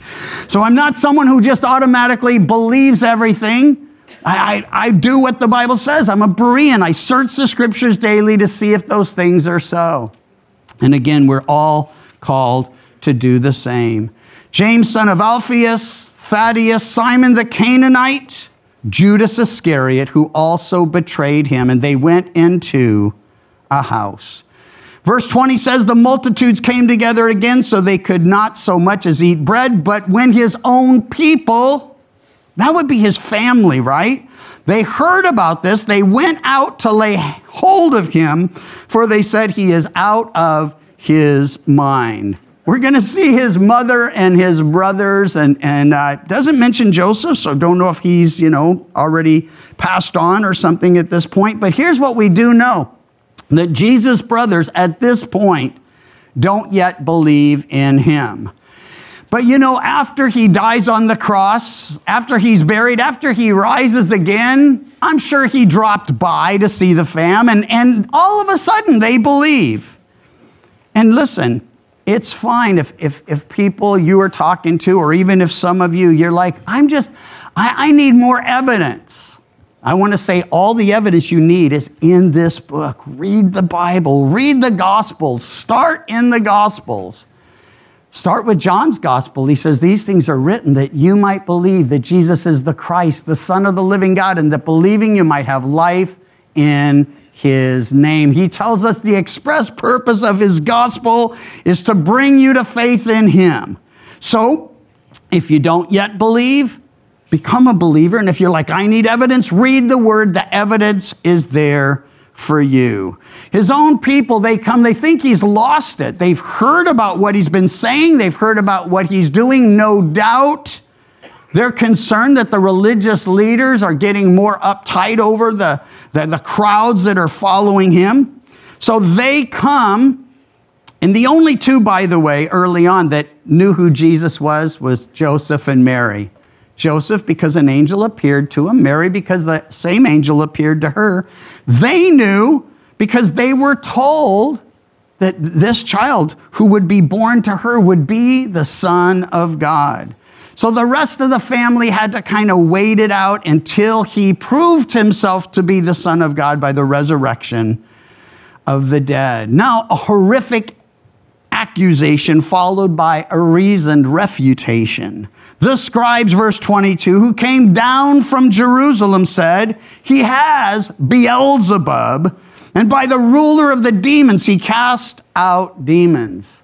So 0.47 0.61
I'm 0.61 0.75
not 0.75 0.95
someone 0.95 1.27
who 1.27 1.41
just 1.41 1.65
automatically 1.65 2.39
believes 2.39 3.03
everything. 3.03 3.89
I, 4.25 4.67
I, 4.71 4.87
I, 4.87 4.91
do 4.91 5.19
what 5.19 5.41
the 5.41 5.49
Bible 5.49 5.77
says. 5.77 6.09
I'm 6.09 6.23
a 6.23 6.29
Berean. 6.29 6.83
I 6.83 6.93
search 6.93 7.35
the 7.35 7.49
scriptures 7.49 7.97
daily 7.97 8.37
to 8.37 8.47
see 8.47 8.73
if 8.73 8.87
those 8.87 9.13
things 9.13 9.49
are 9.49 9.59
so. 9.59 10.13
And 10.81 10.95
again, 10.95 11.27
we're 11.27 11.45
all 11.49 11.93
called 12.21 12.72
to 13.03 13.13
do 13.13 13.39
the 13.39 13.53
same. 13.53 14.11
James, 14.51 14.93
son 14.93 15.09
of 15.09 15.21
Alphaeus, 15.21 16.11
Thaddeus, 16.11 16.89
Simon 16.89 17.35
the 17.35 17.45
Canaanite, 17.45 18.49
Judas 18.89 19.39
Iscariot, 19.39 20.11
who 20.11 20.31
also 20.35 20.85
betrayed 20.85 21.47
him. 21.47 21.71
And 21.71 21.81
they 21.81 21.97
went 21.97 22.37
into 22.37 23.15
a 23.71 23.83
house. 23.83 24.45
Verse 25.05 25.27
20 25.27 25.57
says, 25.59 25.87
The 25.87 25.95
multitudes 25.95 26.61
came 26.61 26.87
together 26.87 27.29
again, 27.29 27.63
so 27.63 27.81
they 27.81 27.99
could 27.99 28.25
not 28.25 28.57
so 28.57 28.79
much 28.79 29.07
as 29.07 29.23
eat 29.23 29.45
bread. 29.45 29.83
But 29.83 30.09
when 30.09 30.33
his 30.33 30.57
own 30.65 31.03
people, 31.03 31.99
that 32.57 32.75
would 32.75 32.87
be 32.87 32.99
his 32.99 33.19
family, 33.19 33.81
right? 33.81 34.29
They 34.67 34.83
heard 34.83 35.25
about 35.25 35.63
this. 35.63 35.85
They 35.85 36.03
went 36.03 36.39
out 36.45 36.79
to 36.81 36.93
lay 36.93 37.17
hold 37.17 37.95
of 37.95 38.09
him, 38.09 38.49
for 38.49 39.07
they 39.07 39.23
said 39.23 39.53
he 39.53 39.73
is 39.73 39.89
out 39.97 40.35
of 40.37 40.77
his 40.97 41.67
mind. 41.67 42.39
We're 42.65 42.79
going 42.79 42.95
to 42.95 43.03
see 43.03 43.33
his 43.33 43.59
mother 43.59 44.09
and 44.11 44.39
his 44.39 44.63
brothers, 44.63 45.35
and, 45.35 45.59
and 45.63 45.93
uh, 45.93 46.17
doesn't 46.17 46.59
mention 46.59 46.93
Joseph, 46.93 47.37
so 47.37 47.57
don't 47.57 47.77
know 47.77 47.89
if 47.89 47.99
he's, 47.99 48.41
you 48.41 48.51
know, 48.51 48.87
already 48.95 49.51
passed 49.79 50.17
on 50.17 50.45
or 50.45 50.55
something 50.55 50.97
at 50.97 51.11
this 51.11 51.27
point. 51.27 51.59
But 51.59 51.75
here's 51.75 51.99
what 51.99 52.15
we 52.15 52.29
do 52.29 52.55
know 52.55 52.97
that 53.49 53.73
Jesus' 53.73 54.23
brothers 54.23 54.71
at 54.75 55.01
this 55.01 55.25
point 55.25 55.77
don't 56.39 56.73
yet 56.73 57.05
believe 57.05 57.67
in 57.69 57.99
him. 57.99 58.51
But 59.29 59.45
you 59.45 59.59
know, 59.59 59.81
after 59.81 60.29
he 60.29 60.47
dies 60.47 60.89
on 60.89 61.07
the 61.07 61.17
cross, 61.17 61.99
after 62.07 62.39
he's 62.39 62.63
buried, 62.63 63.01
after 63.01 63.33
he 63.33 63.51
rises 63.51 64.13
again, 64.13 64.93
I'm 65.01 65.19
sure 65.19 65.47
he 65.47 65.65
dropped 65.67 66.19
by 66.19 66.59
to 66.59 66.69
see 66.69 66.93
the 66.93 67.05
fam, 67.05 67.49
and, 67.49 67.69
and 67.71 68.09
all 68.13 68.41
of 68.41 68.49
a 68.49 68.57
sudden 68.57 69.01
they 69.01 69.19
believe. 69.19 69.99
And 70.95 71.15
listen, 71.15 71.67
it's 72.07 72.33
fine 72.33 72.79
if, 72.79 72.93
if, 72.99 73.23
if 73.29 73.49
people 73.49 73.99
you 73.99 74.21
are 74.21 74.29
talking 74.29 74.79
to, 74.79 74.99
or 74.99 75.13
even 75.13 75.41
if 75.41 75.51
some 75.51 75.81
of 75.81 75.95
you, 75.95 76.09
you're 76.09 76.33
like, 76.33 76.57
I'm 76.67 76.89
just, 76.89 77.11
I, 77.57 77.75
I 77.77 77.93
need 77.93 78.13
more 78.13 78.41
evidence. 78.41 79.39
I 79.83 79.95
want 79.95 80.13
to 80.13 80.19
say 80.19 80.43
all 80.51 80.75
the 80.75 80.93
evidence 80.93 81.33
you 81.33 81.41
need 81.41 81.73
is 81.73 81.91
in 82.01 82.31
this 82.31 82.61
book. 82.61 83.01
Read 83.07 83.53
the 83.53 83.63
Bible, 83.63 84.27
read 84.27 84.63
the 84.63 84.71
Gospels, 84.71 85.45
start 85.45 86.05
in 86.09 86.31
the 86.31 86.41
Gospels. 86.41 87.27
Start 88.15 88.45
with 88.45 88.59
John's 88.59 88.99
Gospel. 88.99 89.47
He 89.47 89.55
says, 89.55 89.81
These 89.81 90.05
things 90.05 90.29
are 90.29 90.39
written 90.39 90.75
that 90.75 90.93
you 90.93 91.17
might 91.17 91.47
believe 91.47 91.89
that 91.89 92.01
Jesus 92.01 92.45
is 92.45 92.63
the 92.63 92.75
Christ, 92.75 93.25
the 93.25 93.35
Son 93.35 93.65
of 93.65 93.75
the 93.75 93.83
living 93.83 94.15
God, 94.15 94.39
and 94.39 94.53
that 94.53 94.67
believing 94.67 95.17
you 95.17 95.25
might 95.25 95.47
have 95.47 95.65
life 95.65 96.17
in 96.55 97.17
his 97.43 97.93
name. 97.93 98.31
He 98.31 98.49
tells 98.49 98.85
us 98.85 99.01
the 99.01 99.17
express 99.17 99.69
purpose 99.69 100.23
of 100.23 100.39
his 100.39 100.61
gospel 100.61 101.37
is 101.65 101.83
to 101.83 101.95
bring 101.95 102.39
you 102.39 102.53
to 102.53 102.63
faith 102.63 103.09
in 103.09 103.29
him. 103.29 103.79
So, 104.21 104.77
if 105.33 105.51
you 105.51 105.59
don't 105.59 105.91
yet 105.91 106.19
believe, 106.19 106.79
become 107.31 107.67
a 107.67 107.75
believer. 107.75 108.19
And 108.19 108.29
if 108.29 108.41
you're 108.41 108.51
like, 108.51 108.71
I 108.71 108.87
need 108.87 109.09
evidence, 109.09 109.51
read 109.51 109.89
the 109.89 109.99
word. 109.99 110.35
The 110.35 110.55
evidence 110.55 111.17
is 111.25 111.49
there 111.49 112.05
for 112.33 112.61
you. 112.61 113.19
His 113.51 113.73
own 113.73 113.99
people, 113.99 114.39
they 114.39 114.57
come, 114.57 114.85
they 114.85 114.95
think 114.95 115.23
he's 115.23 115.43
lost 115.43 116.01
it. 116.01 116.19
They've 116.19 116.39
heard 116.39 116.87
about 116.87 117.19
what 117.19 117.35
he's 117.35 117.49
been 117.49 117.69
saying, 117.69 118.19
they've 118.19 118.35
heard 118.35 118.59
about 118.59 118.89
what 118.89 119.07
he's 119.07 119.31
doing, 119.31 119.77
no 119.77 120.01
doubt. 120.01 120.81
They're 121.53 121.73
concerned 121.73 122.37
that 122.37 122.51
the 122.51 122.61
religious 122.61 123.27
leaders 123.27 123.83
are 123.83 123.95
getting 123.95 124.35
more 124.35 124.59
uptight 124.61 125.19
over 125.19 125.53
the, 125.53 125.83
the, 126.13 126.27
the 126.27 126.39
crowds 126.39 127.05
that 127.05 127.19
are 127.19 127.29
following 127.29 127.93
him. 127.93 128.43
So 128.79 129.01
they 129.01 129.45
come, 129.45 130.29
and 131.01 131.15
the 131.15 131.27
only 131.27 131.57
two, 131.57 131.81
by 131.81 132.07
the 132.07 132.19
way, 132.19 132.49
early 132.49 132.87
on 132.87 133.11
that 133.11 133.27
knew 133.45 133.75
who 133.75 133.91
Jesus 133.91 134.41
was 134.41 134.81
was 134.81 135.07
Joseph 135.07 135.69
and 135.69 135.85
Mary. 135.85 136.31
Joseph, 136.77 137.25
because 137.27 137.55
an 137.55 137.69
angel 137.69 138.03
appeared 138.03 138.51
to 138.53 138.69
him, 138.69 138.83
Mary, 138.83 139.09
because 139.09 139.45
the 139.45 139.69
same 139.69 140.07
angel 140.07 140.43
appeared 140.43 140.81
to 140.81 140.91
her. 140.91 141.27
They 141.67 142.11
knew 142.11 142.69
because 142.99 143.35
they 143.35 143.53
were 143.53 143.77
told 143.77 144.61
that 145.19 145.37
this 145.39 145.85
child 145.85 146.35
who 146.53 146.67
would 146.67 146.89
be 146.89 147.01
born 147.01 147.43
to 147.43 147.59
her 147.59 147.79
would 147.79 148.07
be 148.07 148.47
the 148.47 148.65
Son 148.65 149.25
of 149.25 149.59
God. 149.61 150.17
So 150.55 150.71
the 150.71 150.87
rest 150.87 151.21
of 151.21 151.31
the 151.31 151.39
family 151.39 151.91
had 151.91 152.13
to 152.13 152.23
kind 152.23 152.51
of 152.51 152.59
wait 152.59 153.01
it 153.01 153.11
out 153.11 153.47
until 153.47 154.03
he 154.03 154.35
proved 154.35 154.93
himself 154.93 155.53
to 155.53 155.63
be 155.63 155.81
the 155.81 155.95
Son 155.95 156.23
of 156.23 156.35
God 156.35 156.61
by 156.61 156.73
the 156.73 156.85
resurrection 156.85 157.83
of 158.67 158.91
the 158.91 159.01
dead. 159.01 159.53
Now, 159.53 159.87
a 159.91 159.97
horrific 159.97 160.77
accusation 161.51 162.41
followed 162.41 162.97
by 162.97 163.27
a 163.31 163.39
reasoned 163.39 164.07
refutation. 164.07 165.29
The 165.61 165.77
scribes, 165.77 166.33
verse 166.33 166.59
22, 166.59 167.21
who 167.21 167.35
came 167.35 167.73
down 167.73 168.23
from 168.23 168.51
Jerusalem 168.51 169.27
said, 169.27 169.79
He 170.03 170.21
has 170.21 170.89
Beelzebub, 170.89 172.37
and 172.75 172.91
by 172.91 173.07
the 173.07 173.19
ruler 173.19 173.71
of 173.71 173.83
the 173.83 173.93
demons 173.93 174.47
he 174.47 174.59
cast 174.59 175.23
out 175.37 175.85
demons. 175.85 176.62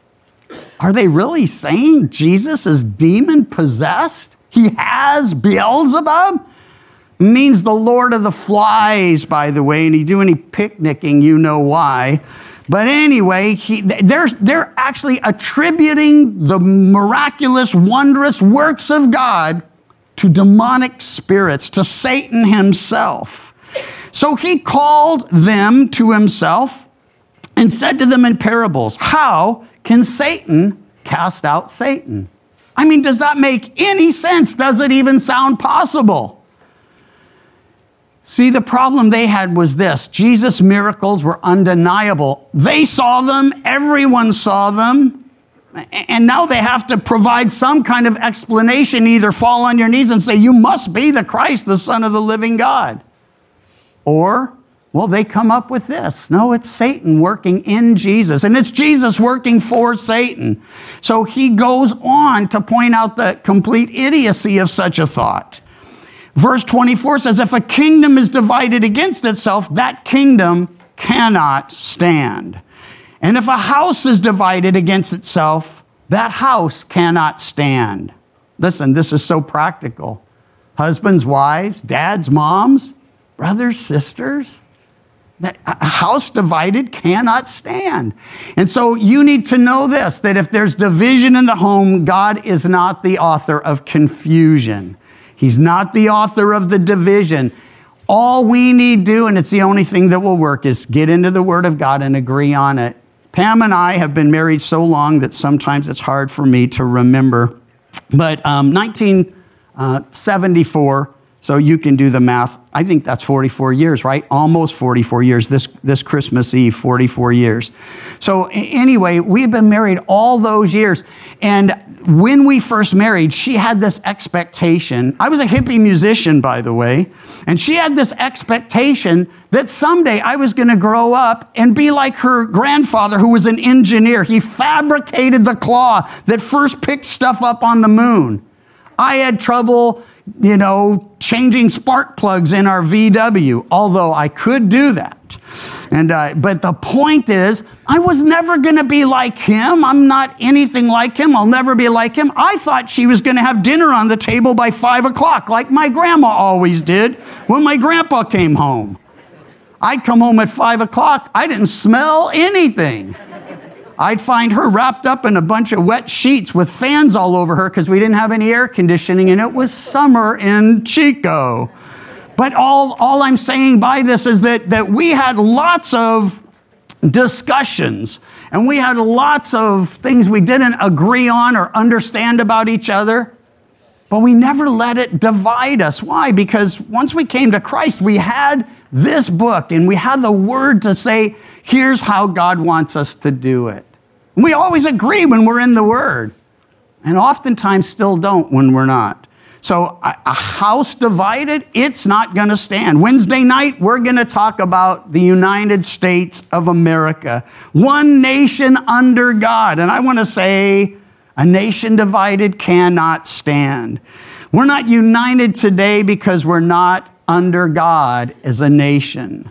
Are 0.81 0.93
they 0.93 1.09
really 1.09 1.47
saying 1.47 2.11
Jesus 2.11 2.67
is 2.67 2.85
demon 2.85 3.47
possessed? 3.47 4.37
He 4.51 4.71
has 4.77 5.35
Beelzebub? 5.35 6.47
Means 7.19 7.65
the 7.65 7.75
Lord 7.75 8.15
of 8.15 8.23
the 8.23 8.31
Flies, 8.31 9.25
by 9.25 9.51
the 9.51 9.63
way, 9.63 9.87
and 9.87 9.97
you 9.97 10.05
do 10.05 10.21
any 10.21 10.37
picnicking, 10.37 11.21
you 11.21 11.37
know 11.37 11.59
why. 11.59 12.21
But 12.69 12.87
anyway, 12.87 13.55
he, 13.55 13.81
they're, 13.81 14.29
they're 14.29 14.73
actually 14.77 15.19
attributing 15.25 16.47
the 16.47 16.61
miraculous, 16.61 17.75
wondrous 17.75 18.41
works 18.41 18.91
of 18.91 19.11
God 19.11 19.63
to 20.17 20.29
demonic 20.29 21.01
spirits, 21.01 21.71
to 21.71 21.83
Satan 21.83 22.47
himself. 22.47 23.55
So 24.13 24.37
he 24.37 24.59
called 24.59 25.29
them 25.31 25.89
to 25.91 26.13
himself 26.13 26.89
and 27.57 27.73
said 27.73 27.99
to 27.99 28.07
them 28.07 28.25
in 28.25 28.37
parables, 28.37 28.97
How 29.01 29.68
can 29.89 30.05
Satan 30.05 30.85
cast 31.03 31.47
out 31.47 31.73
Satan? 31.73 32.29
I 32.77 32.85
mean, 32.85 33.01
does 33.01 33.21
that 33.21 33.39
make 33.39 33.81
any 33.81 34.13
sense? 34.13 34.55
Does 34.55 34.81
it 34.81 34.93
even 34.93 35.19
sound 35.19 35.59
possible? 35.59 36.45
See, 38.23 38.51
the 38.51 38.61
problem 38.61 39.09
they 39.09 39.27
had 39.27 39.57
was 39.57 39.77
this 39.77 40.07
Jesus' 40.07 40.61
miracles 40.61 41.25
were 41.25 41.41
undeniable. 41.43 42.51
They 42.53 42.85
saw 42.85 43.23
them, 43.23 43.51
everyone 43.65 44.35
saw 44.35 44.71
them. 44.71 45.25
And 45.91 46.27
now 46.27 46.45
they 46.45 46.59
have 46.59 46.87
to 46.89 46.99
provide 46.99 47.51
some 47.51 47.83
kind 47.83 48.07
of 48.07 48.19
explanation, 48.19 49.07
either 49.07 49.33
fall 49.33 49.65
on 49.65 49.79
your 49.79 49.89
knees 49.89 50.11
and 50.11 50.21
say, 50.21 50.35
You 50.37 50.53
must 50.53 50.93
be 50.93 51.13
the 51.13 51.25
Christ, 51.25 51.65
the 51.65 51.79
Son 51.79 52.05
of 52.05 52.13
the 52.13 52.21
living 52.21 52.59
God. 52.59 53.01
Or, 54.05 54.53
well, 54.93 55.07
they 55.07 55.23
come 55.23 55.51
up 55.51 55.71
with 55.71 55.87
this. 55.87 56.31
No, 56.31 56.53
it's 56.53 56.69
Satan 56.69 57.21
working 57.21 57.63
in 57.65 57.95
Jesus, 57.95 58.43
and 58.43 58.57
it's 58.57 58.71
Jesus 58.71 59.21
working 59.21 59.61
for 59.61 59.97
Satan. 59.97 60.63
So 61.03 61.25
he 61.25 61.51
goes 61.51 61.93
on 62.03 62.49
to 62.49 62.61
point 62.61 62.95
out 62.95 63.17
the 63.17 63.39
complete 63.43 63.91
idiocy 63.91 64.59
of 64.59 64.71
such 64.71 64.99
a 64.99 65.07
thought. 65.07 65.61
Verse 66.35 66.65
24 66.65 67.19
says, 67.19 67.39
If 67.39 67.53
a 67.53 67.61
kingdom 67.61 68.17
is 68.17 68.31
divided 68.31 68.83
against 68.83 69.25
itself, 69.25 69.69
that 69.75 70.05
kingdom 70.05 70.75
cannot 70.97 71.71
stand. 71.71 72.61
And 73.21 73.37
if 73.37 73.47
a 73.49 73.57
house 73.57 74.07
is 74.07 74.21
divided 74.21 74.75
against 74.75 75.13
itself, 75.13 75.85
that 76.09 76.31
house 76.31 76.83
cannot 76.83 77.41
stand. 77.41 78.15
Listen, 78.59 78.95
this 78.95 79.13
is 79.13 79.25
so 79.25 79.41
practical. 79.41 80.25
Husbands, 80.77 81.27
wives, 81.27 81.83
dads, 81.83 82.31
moms, 82.31 82.95
brothers, 83.37 83.79
sisters, 83.79 84.61
that 85.41 85.57
a 85.67 85.85
house 85.85 86.31
divided 86.31 86.91
cannot 86.91 87.49
stand. 87.49 88.15
And 88.57 88.69
so 88.69 88.95
you 88.95 89.23
need 89.23 89.47
to 89.47 89.59
know 89.59 89.87
this 89.87 90.19
that 90.21 90.37
if 90.37 90.51
there's 90.51 90.75
division 90.75 91.37
in 91.37 91.47
the 91.47 91.57
home, 91.57 92.05
God 92.05 92.45
is 92.45 92.67
not 92.67 93.03
the 93.03 93.19
author 93.19 93.61
of 93.61 93.85
confusion. 93.85 94.97
He's 95.37 95.59
not 95.59 95.93
the 95.93 96.09
author 96.09 96.53
of 96.53 96.71
the 96.71 96.79
division. 96.79 97.53
All 98.09 98.45
we 98.45 98.73
need 98.73 99.05
do, 99.05 99.27
and 99.27 99.39
it's 99.39 99.51
the 99.51 99.63
only 99.63 99.85
thing 99.85 100.09
that 100.09 100.21
will 100.21 100.37
work, 100.37 100.67
is 100.67 100.87
get 100.87 101.09
into 101.09 101.31
the 101.31 101.43
Word 101.43 101.67
of 101.67 101.79
God 101.79 102.03
and 102.03 102.17
agree 102.17 102.55
on 102.55 102.79
it. 102.79 102.97
Pam 103.31 103.63
and 103.63 103.73
I 103.73 103.93
have 103.93 104.15
been 104.15 104.33
married 104.33 104.63
so 104.63 104.85
long 104.85 105.21
that 105.21 105.35
sometimes 105.35 105.89
it's 105.89 106.01
hard 106.01 106.33
for 106.33 106.45
me 106.45 106.67
to 106.69 106.85
remember. 106.85 107.57
But 108.11 108.45
um, 108.45 108.75
1974, 108.75 111.15
so 111.41 111.57
you 111.57 111.79
can 111.79 111.97
do 111.97 112.11
the 112.11 112.21
math. 112.21 112.59
I 112.73 112.83
think 112.85 113.05
that's 113.05 113.23
44 113.23 113.73
years, 113.73 114.05
right? 114.05 114.25
Almost 114.31 114.75
44 114.75 115.23
years. 115.23 115.49
This, 115.49 115.67
this 115.85 116.03
Christmas 116.03 116.53
Eve, 116.53 116.75
44 116.75 117.33
years. 117.33 117.73
So, 118.19 118.49
anyway, 118.53 119.21
we've 119.21 119.51
been 119.51 119.69
married 119.69 120.01
all 120.09 120.39
those 120.39 120.75
years. 120.75 121.05
And 121.41 121.73
when 122.07 122.45
we 122.45 122.59
first 122.59 122.95
married, 122.95 123.33
she 123.33 123.55
had 123.55 123.81
this 123.81 124.01
expectation. 124.05 125.17
I 125.21 125.29
was 125.29 125.39
a 125.39 125.45
hippie 125.45 125.81
musician, 125.81 126.41
by 126.41 126.61
the 126.61 126.75
way. 126.75 127.11
And 127.47 127.59
she 127.59 127.75
had 127.75 127.97
this 127.97 128.13
expectation 128.13 129.31
that 129.51 129.69
someday 129.69 130.21
I 130.21 130.37
was 130.37 130.55
going 130.55 130.69
to 130.69 130.77
grow 130.77 131.15
up 131.15 131.51
and 131.55 131.75
be 131.75 131.91
like 131.91 132.17
her 132.17 132.47
grandfather, 132.47 133.19
who 133.19 133.31
was 133.31 133.47
an 133.47 133.59
engineer. 133.61 134.25
He 134.25 134.41
fabricated 134.41 135.45
the 135.45 135.55
claw 135.55 136.11
that 136.27 136.41
first 136.41 136.83
picked 136.83 137.05
stuff 137.05 137.43
up 137.43 137.63
on 137.63 137.81
the 137.81 137.89
moon. 137.89 138.45
I 138.99 139.17
had 139.17 139.39
trouble 139.39 140.03
you 140.41 140.57
know, 140.57 141.11
changing 141.21 141.69
spark 141.69 142.17
plugs 142.17 142.53
in 142.53 142.67
our 142.67 142.83
VW, 142.83 143.67
although 143.71 144.13
I 144.13 144.29
could 144.29 144.69
do 144.69 144.93
that. 144.93 145.17
And, 145.91 146.13
uh, 146.13 146.35
but 146.37 146.63
the 146.63 146.73
point 146.73 147.29
is, 147.29 147.63
I 147.87 147.99
was 147.99 148.23
never 148.23 148.59
going 148.59 148.77
to 148.77 148.85
be 148.85 149.05
like 149.05 149.39
him. 149.39 149.85
I'm 149.85 150.07
not 150.07 150.37
anything 150.41 150.87
like 150.87 151.17
him. 151.17 151.35
I'll 151.35 151.47
never 151.47 151.75
be 151.75 151.89
like 151.89 152.15
him. 152.15 152.31
I 152.37 152.59
thought 152.59 152.91
she 152.91 153.07
was 153.07 153.21
going 153.21 153.37
to 153.37 153.43
have 153.43 153.63
dinner 153.63 153.91
on 153.91 154.09
the 154.09 154.17
table 154.17 154.55
by 154.55 154.71
five 154.71 155.05
o'clock, 155.05 155.49
like 155.49 155.71
my 155.71 155.89
grandma 155.89 156.29
always 156.29 156.83
did 156.83 157.15
when 157.47 157.65
my 157.65 157.77
grandpa 157.77 158.25
came 158.25 158.55
home. 158.55 158.99
I'd 159.81 160.05
come 160.05 160.21
home 160.21 160.41
at 160.41 160.49
five 160.49 160.81
o'clock. 160.81 161.31
I 161.35 161.47
didn't 161.47 161.69
smell 161.69 162.31
anything. 162.35 163.15
I'd 163.99 164.21
find 164.21 164.53
her 164.53 164.69
wrapped 164.69 165.07
up 165.07 165.25
in 165.25 165.37
a 165.37 165.43
bunch 165.43 165.73
of 165.73 165.85
wet 165.85 166.09
sheets 166.09 166.55
with 166.55 166.71
fans 166.71 167.17
all 167.17 167.35
over 167.35 167.57
her 167.57 167.69
because 167.69 167.89
we 167.89 167.99
didn't 167.99 168.15
have 168.15 168.31
any 168.31 168.53
air 168.53 168.69
conditioning 168.69 169.29
and 169.31 169.41
it 169.41 169.53
was 169.53 169.75
summer 169.75 170.39
in 170.39 170.85
Chico. 170.85 171.71
But 172.37 172.55
all, 172.55 172.97
all 173.01 173.23
I'm 173.23 173.37
saying 173.37 173.81
by 173.81 174.03
this 174.03 174.25
is 174.25 174.43
that, 174.43 174.71
that 174.71 174.89
we 174.89 175.11
had 175.11 175.37
lots 175.37 175.93
of 175.93 176.41
discussions 177.03 178.21
and 178.53 178.69
we 178.69 178.77
had 178.77 178.97
lots 178.97 179.53
of 179.53 179.89
things 179.89 180.29
we 180.29 180.41
didn't 180.41 180.75
agree 180.75 181.29
on 181.29 181.57
or 181.57 181.77
understand 181.77 182.41
about 182.41 182.69
each 182.69 182.89
other. 182.89 183.35
But 184.09 184.21
we 184.21 184.33
never 184.33 184.71
let 184.71 184.97
it 184.97 185.19
divide 185.19 185.83
us. 185.83 186.03
Why? 186.03 186.31
Because 186.31 186.81
once 186.81 187.15
we 187.15 187.25
came 187.25 187.51
to 187.51 187.61
Christ, 187.61 188.01
we 188.01 188.19
had 188.19 188.67
this 188.93 189.29
book 189.29 189.73
and 189.73 189.89
we 189.89 189.97
had 189.97 190.23
the 190.23 190.33
word 190.33 190.83
to 190.83 190.95
say, 190.95 191.35
here's 191.65 192.01
how 192.01 192.29
God 192.29 192.61
wants 192.61 192.95
us 192.95 193.17
to 193.17 193.33
do 193.33 193.69
it. 193.69 193.85
And 194.39 194.45
we 194.45 194.53
always 194.53 194.87
agree 194.87 195.27
when 195.27 195.45
we're 195.47 195.59
in 195.59 195.75
the 195.75 195.83
word, 195.83 196.33
and 197.05 197.19
oftentimes 197.19 197.89
still 197.89 198.17
don't 198.17 198.53
when 198.53 198.73
we're 198.73 198.87
not. 198.87 199.27
So, 199.63 199.99
a 200.01 200.15
a 200.27 200.33
house 200.33 200.95
divided, 200.95 201.67
it's 201.75 202.07
not 202.07 202.37
going 202.37 202.51
to 202.51 202.57
stand. 202.57 203.03
Wednesday 203.03 203.43
night, 203.43 203.81
we're 203.81 203.99
going 203.99 204.15
to 204.15 204.25
talk 204.25 204.61
about 204.61 205.11
the 205.11 205.21
United 205.21 205.85
States 205.85 206.45
of 206.53 206.69
America, 206.69 207.43
one 207.73 208.23
nation 208.23 208.77
under 208.87 209.33
God. 209.33 209.81
And 209.81 209.91
I 209.91 209.99
want 209.99 210.21
to 210.21 210.27
say, 210.27 210.97
a 211.37 211.45
nation 211.45 211.97
divided 211.97 212.61
cannot 212.61 213.27
stand. 213.27 214.01
We're 214.53 214.67
not 214.67 214.89
united 214.89 215.57
today 215.57 216.05
because 216.05 216.47
we're 216.47 216.61
not 216.61 217.13
under 217.27 217.67
God 217.67 218.37
as 218.45 218.61
a 218.61 218.71
nation. 218.71 219.51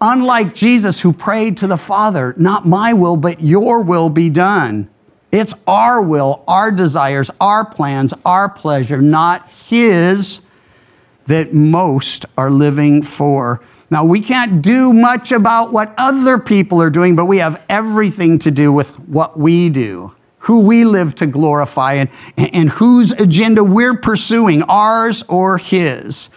Unlike 0.00 0.54
Jesus, 0.54 1.00
who 1.00 1.12
prayed 1.12 1.56
to 1.58 1.66
the 1.66 1.78
Father, 1.78 2.34
not 2.36 2.66
my 2.66 2.92
will, 2.92 3.16
but 3.16 3.42
your 3.42 3.82
will 3.82 4.10
be 4.10 4.28
done. 4.28 4.90
It's 5.32 5.54
our 5.66 6.02
will, 6.02 6.44
our 6.46 6.70
desires, 6.70 7.30
our 7.40 7.64
plans, 7.64 8.12
our 8.24 8.48
pleasure, 8.48 9.00
not 9.00 9.48
His 9.50 10.46
that 11.26 11.54
most 11.54 12.26
are 12.36 12.50
living 12.50 13.02
for. 13.02 13.60
Now, 13.90 14.04
we 14.04 14.20
can't 14.20 14.62
do 14.62 14.92
much 14.92 15.32
about 15.32 15.72
what 15.72 15.94
other 15.96 16.38
people 16.38 16.82
are 16.82 16.90
doing, 16.90 17.16
but 17.16 17.26
we 17.26 17.38
have 17.38 17.62
everything 17.68 18.38
to 18.40 18.50
do 18.50 18.72
with 18.72 18.98
what 19.00 19.38
we 19.38 19.68
do, 19.68 20.14
who 20.40 20.60
we 20.60 20.84
live 20.84 21.14
to 21.16 21.26
glorify, 21.26 21.94
and, 21.94 22.10
and 22.36 22.70
whose 22.70 23.12
agenda 23.12 23.64
we're 23.64 23.96
pursuing, 23.96 24.62
ours 24.64 25.22
or 25.28 25.58
His. 25.58 26.30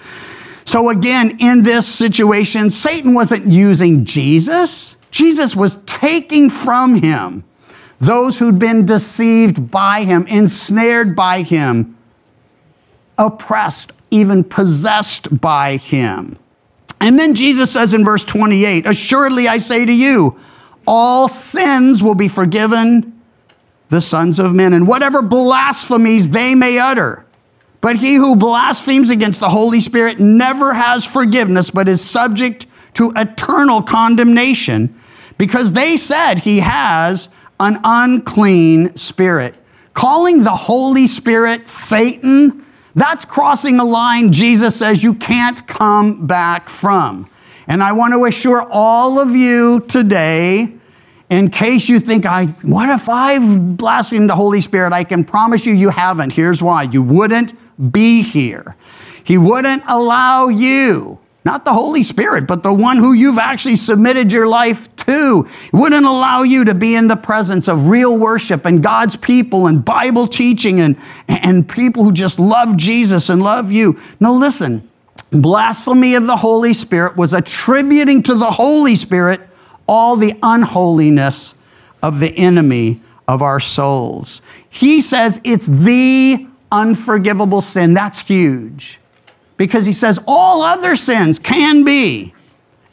So, 0.69 0.91
again, 0.91 1.37
in 1.39 1.63
this 1.63 1.87
situation, 1.87 2.69
Satan 2.69 3.15
wasn't 3.15 3.47
using 3.47 4.05
Jesus, 4.05 4.97
Jesus 5.09 5.55
was 5.55 5.77
taking 5.85 6.51
from 6.51 7.01
him 7.01 7.43
those 7.97 8.37
who'd 8.37 8.59
been 8.59 8.85
deceived 8.85 9.71
by 9.71 10.03
him, 10.03 10.27
ensnared 10.27 11.15
by 11.15 11.41
him, 11.41 11.97
oppressed, 13.17 13.93
even 14.11 14.43
possessed 14.43 15.41
by 15.41 15.77
him. 15.77 16.37
And 17.01 17.17
then 17.17 17.33
Jesus 17.33 17.71
says 17.71 17.95
in 17.95 18.05
verse 18.05 18.23
28 18.23 18.85
Assuredly 18.85 19.47
I 19.47 19.57
say 19.57 19.87
to 19.87 19.91
you, 19.91 20.39
all 20.85 21.27
sins 21.27 22.03
will 22.03 22.13
be 22.13 22.27
forgiven 22.27 23.19
the 23.87 24.01
sons 24.01 24.37
of 24.37 24.53
men, 24.53 24.73
and 24.73 24.87
whatever 24.87 25.23
blasphemies 25.23 26.29
they 26.29 26.53
may 26.53 26.77
utter. 26.77 27.25
But 27.81 27.95
he 27.97 28.15
who 28.15 28.35
blasphemes 28.35 29.09
against 29.09 29.39
the 29.39 29.49
Holy 29.49 29.79
Spirit 29.79 30.19
never 30.19 30.73
has 30.73 31.05
forgiveness, 31.05 31.69
but 31.69 31.87
is 31.87 32.03
subject 32.03 32.65
to 32.95 33.13
eternal 33.15 33.81
condemnation, 33.81 34.99
because 35.37 35.71
they 35.73 35.95
said 35.95 36.39
he 36.39 36.59
has 36.59 37.29
an 37.59 37.79
unclean 37.83 38.95
spirit. 38.97 39.55
Calling 39.93 40.43
the 40.43 40.55
Holy 40.55 41.07
Spirit 41.07 41.69
Satan, 41.69 42.65
that's 42.95 43.23
crossing 43.23 43.79
a 43.79 43.85
line 43.85 44.33
Jesus 44.33 44.77
says 44.77 45.03
you 45.03 45.13
can't 45.13 45.65
come 45.67 46.27
back 46.27 46.67
from. 46.67 47.29
And 47.67 47.83
I 47.83 47.91
want 47.93 48.13
to 48.13 48.25
assure 48.25 48.67
all 48.69 49.19
of 49.19 49.35
you 49.35 49.79
today, 49.81 50.73
in 51.29 51.49
case 51.51 51.87
you 51.87 51.99
think, 51.99 52.25
I, 52.25 52.47
what 52.63 52.89
if 52.89 53.07
I've 53.07 53.77
blasphemed 53.77 54.29
the 54.29 54.35
Holy 54.35 54.61
Spirit? 54.61 54.91
I 54.91 55.03
can 55.03 55.23
promise 55.23 55.65
you, 55.65 55.73
you 55.73 55.89
haven't. 55.89 56.33
Here's 56.33 56.61
why 56.61 56.83
you 56.83 57.03
wouldn't 57.03 57.53
be 57.91 58.21
here. 58.21 58.75
He 59.23 59.37
wouldn't 59.37 59.83
allow 59.87 60.47
you, 60.47 61.19
not 61.45 61.65
the 61.65 61.73
Holy 61.73 62.03
Spirit, 62.03 62.47
but 62.47 62.63
the 62.63 62.73
one 62.73 62.97
who 62.97 63.13
you've 63.13 63.37
actually 63.37 63.75
submitted 63.75 64.31
your 64.31 64.47
life 64.47 64.93
to, 64.97 65.43
He 65.43 65.77
wouldn't 65.77 66.05
allow 66.05 66.43
you 66.43 66.65
to 66.65 66.73
be 66.73 66.95
in 66.95 67.07
the 67.07 67.15
presence 67.15 67.67
of 67.67 67.87
real 67.87 68.17
worship 68.17 68.65
and 68.65 68.81
God's 68.83 69.15
people 69.15 69.67
and 69.67 69.85
Bible 69.85 70.27
teaching 70.27 70.79
and, 70.79 70.97
and 71.27 71.67
people 71.69 72.03
who 72.03 72.11
just 72.11 72.39
love 72.39 72.75
Jesus 72.75 73.29
and 73.29 73.41
love 73.41 73.71
you. 73.71 73.99
No, 74.19 74.33
listen, 74.33 74.89
blasphemy 75.31 76.15
of 76.15 76.25
the 76.25 76.37
Holy 76.37 76.73
Spirit 76.73 77.15
was 77.15 77.33
attributing 77.33 78.23
to 78.23 78.35
the 78.35 78.51
Holy 78.51 78.95
Spirit 78.95 79.41
all 79.87 80.15
the 80.15 80.37
unholiness 80.43 81.55
of 82.01 82.19
the 82.19 82.35
enemy 82.35 83.01
of 83.27 83.41
our 83.41 83.59
souls. 83.59 84.41
He 84.69 85.01
says 85.01 85.39
it's 85.43 85.67
the 85.67 86.48
unforgivable 86.71 87.61
sin. 87.61 87.93
That's 87.93 88.19
huge. 88.19 88.99
Because 89.57 89.85
he 89.85 89.91
says 89.91 90.19
all 90.27 90.61
other 90.61 90.95
sins 90.95 91.39
can 91.39 91.83
be 91.83 92.33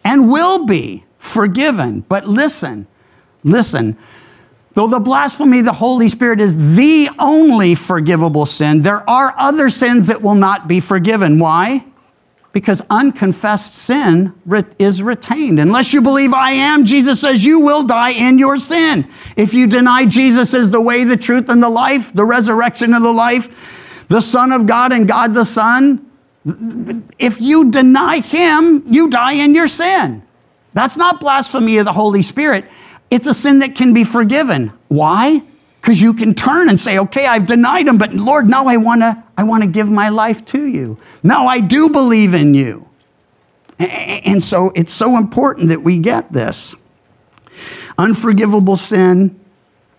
and 0.05 0.31
will 0.31 0.67
be 0.67 1.05
forgiven. 1.19 2.01
But 2.01 2.27
listen, 2.27 2.87
listen. 3.45 3.97
Though 4.75 4.89
the 4.89 5.01
blasphemy 5.01 5.61
of 5.61 5.65
the 5.65 5.73
Holy 5.73 6.09
Spirit 6.09 6.41
is 6.41 6.77
the 6.77 7.09
only 7.19 7.75
forgivable 7.75 8.47
sin, 8.47 8.83
there 8.83 9.09
are 9.09 9.35
other 9.39 9.71
sins 9.71 10.07
that 10.09 10.21
will 10.21 10.35
not 10.35 10.69
be 10.69 10.81
forgiven. 10.81 11.39
Why? 11.39 11.85
Because 12.57 12.81
unconfessed 12.89 13.75
sin 13.75 14.33
is 14.79 15.03
retained. 15.03 15.61
Unless 15.61 15.93
you 15.93 16.01
believe 16.01 16.33
I 16.33 16.53
am, 16.53 16.87
Jesus 16.87 17.21
says 17.21 17.45
you 17.45 17.61
will 17.61 17.83
die 17.83 18.13
in 18.13 18.39
your 18.39 18.57
sin. 18.57 19.07
If 19.37 19.53
you 19.53 19.67
deny 19.67 20.07
Jesus 20.07 20.55
as 20.55 20.71
the 20.71 20.81
way, 20.81 21.05
the 21.05 21.19
truth, 21.19 21.51
and 21.51 21.63
the 21.63 21.69
life, 21.69 22.15
the 22.15 22.25
resurrection 22.25 22.95
of 22.95 23.03
the 23.03 23.13
life, 23.13 24.07
the 24.09 24.23
Son 24.23 24.53
of 24.53 24.67
God 24.67 24.91
and 24.91 25.07
God 25.07 25.35
the 25.35 25.45
Son, 25.45 26.11
if 27.19 27.43
you 27.43 27.71
deny 27.71 28.21
Him, 28.21 28.85
you 28.91 29.11
die 29.11 29.35
in 29.35 29.55
your 29.55 29.69
sin. 29.69 30.23
That's 30.73 30.97
not 30.97 31.21
blasphemy 31.21 31.77
of 31.77 31.85
the 31.85 31.93
Holy 31.93 32.23
Spirit. 32.23 32.65
It's 33.11 33.27
a 33.27 33.35
sin 33.35 33.59
that 33.59 33.75
can 33.75 33.93
be 33.93 34.03
forgiven. 34.03 34.73
Why? 34.89 35.43
Because 35.87 36.01
you 36.01 36.15
can 36.15 36.35
turn 36.35 36.69
and 36.69 36.77
say, 36.81 36.99
okay, 36.99 37.27
I've 37.27 37.47
denied 37.47 37.87
him, 37.87 37.97
but 37.97 38.13
Lord, 38.13 38.51
now 38.51 38.67
I 38.67 38.77
want 38.77 39.03
to 39.03 39.23
I 39.39 39.45
want 39.45 39.63
to 39.63 39.69
give 39.69 39.89
my 39.89 40.09
life 40.09 40.45
to 40.47 40.67
you. 40.67 40.99
Now 41.23 41.47
I 41.47 41.61
do 41.61 41.89
believe 41.89 42.35
in 42.35 42.55
you. 42.55 42.89
And 43.79 44.43
so 44.43 44.73
it's 44.75 44.93
so 44.93 45.17
important 45.17 45.69
that 45.69 45.83
we 45.83 46.01
get 46.01 46.33
this. 46.33 46.75
Unforgivable 47.97 48.75
sin, 48.75 49.39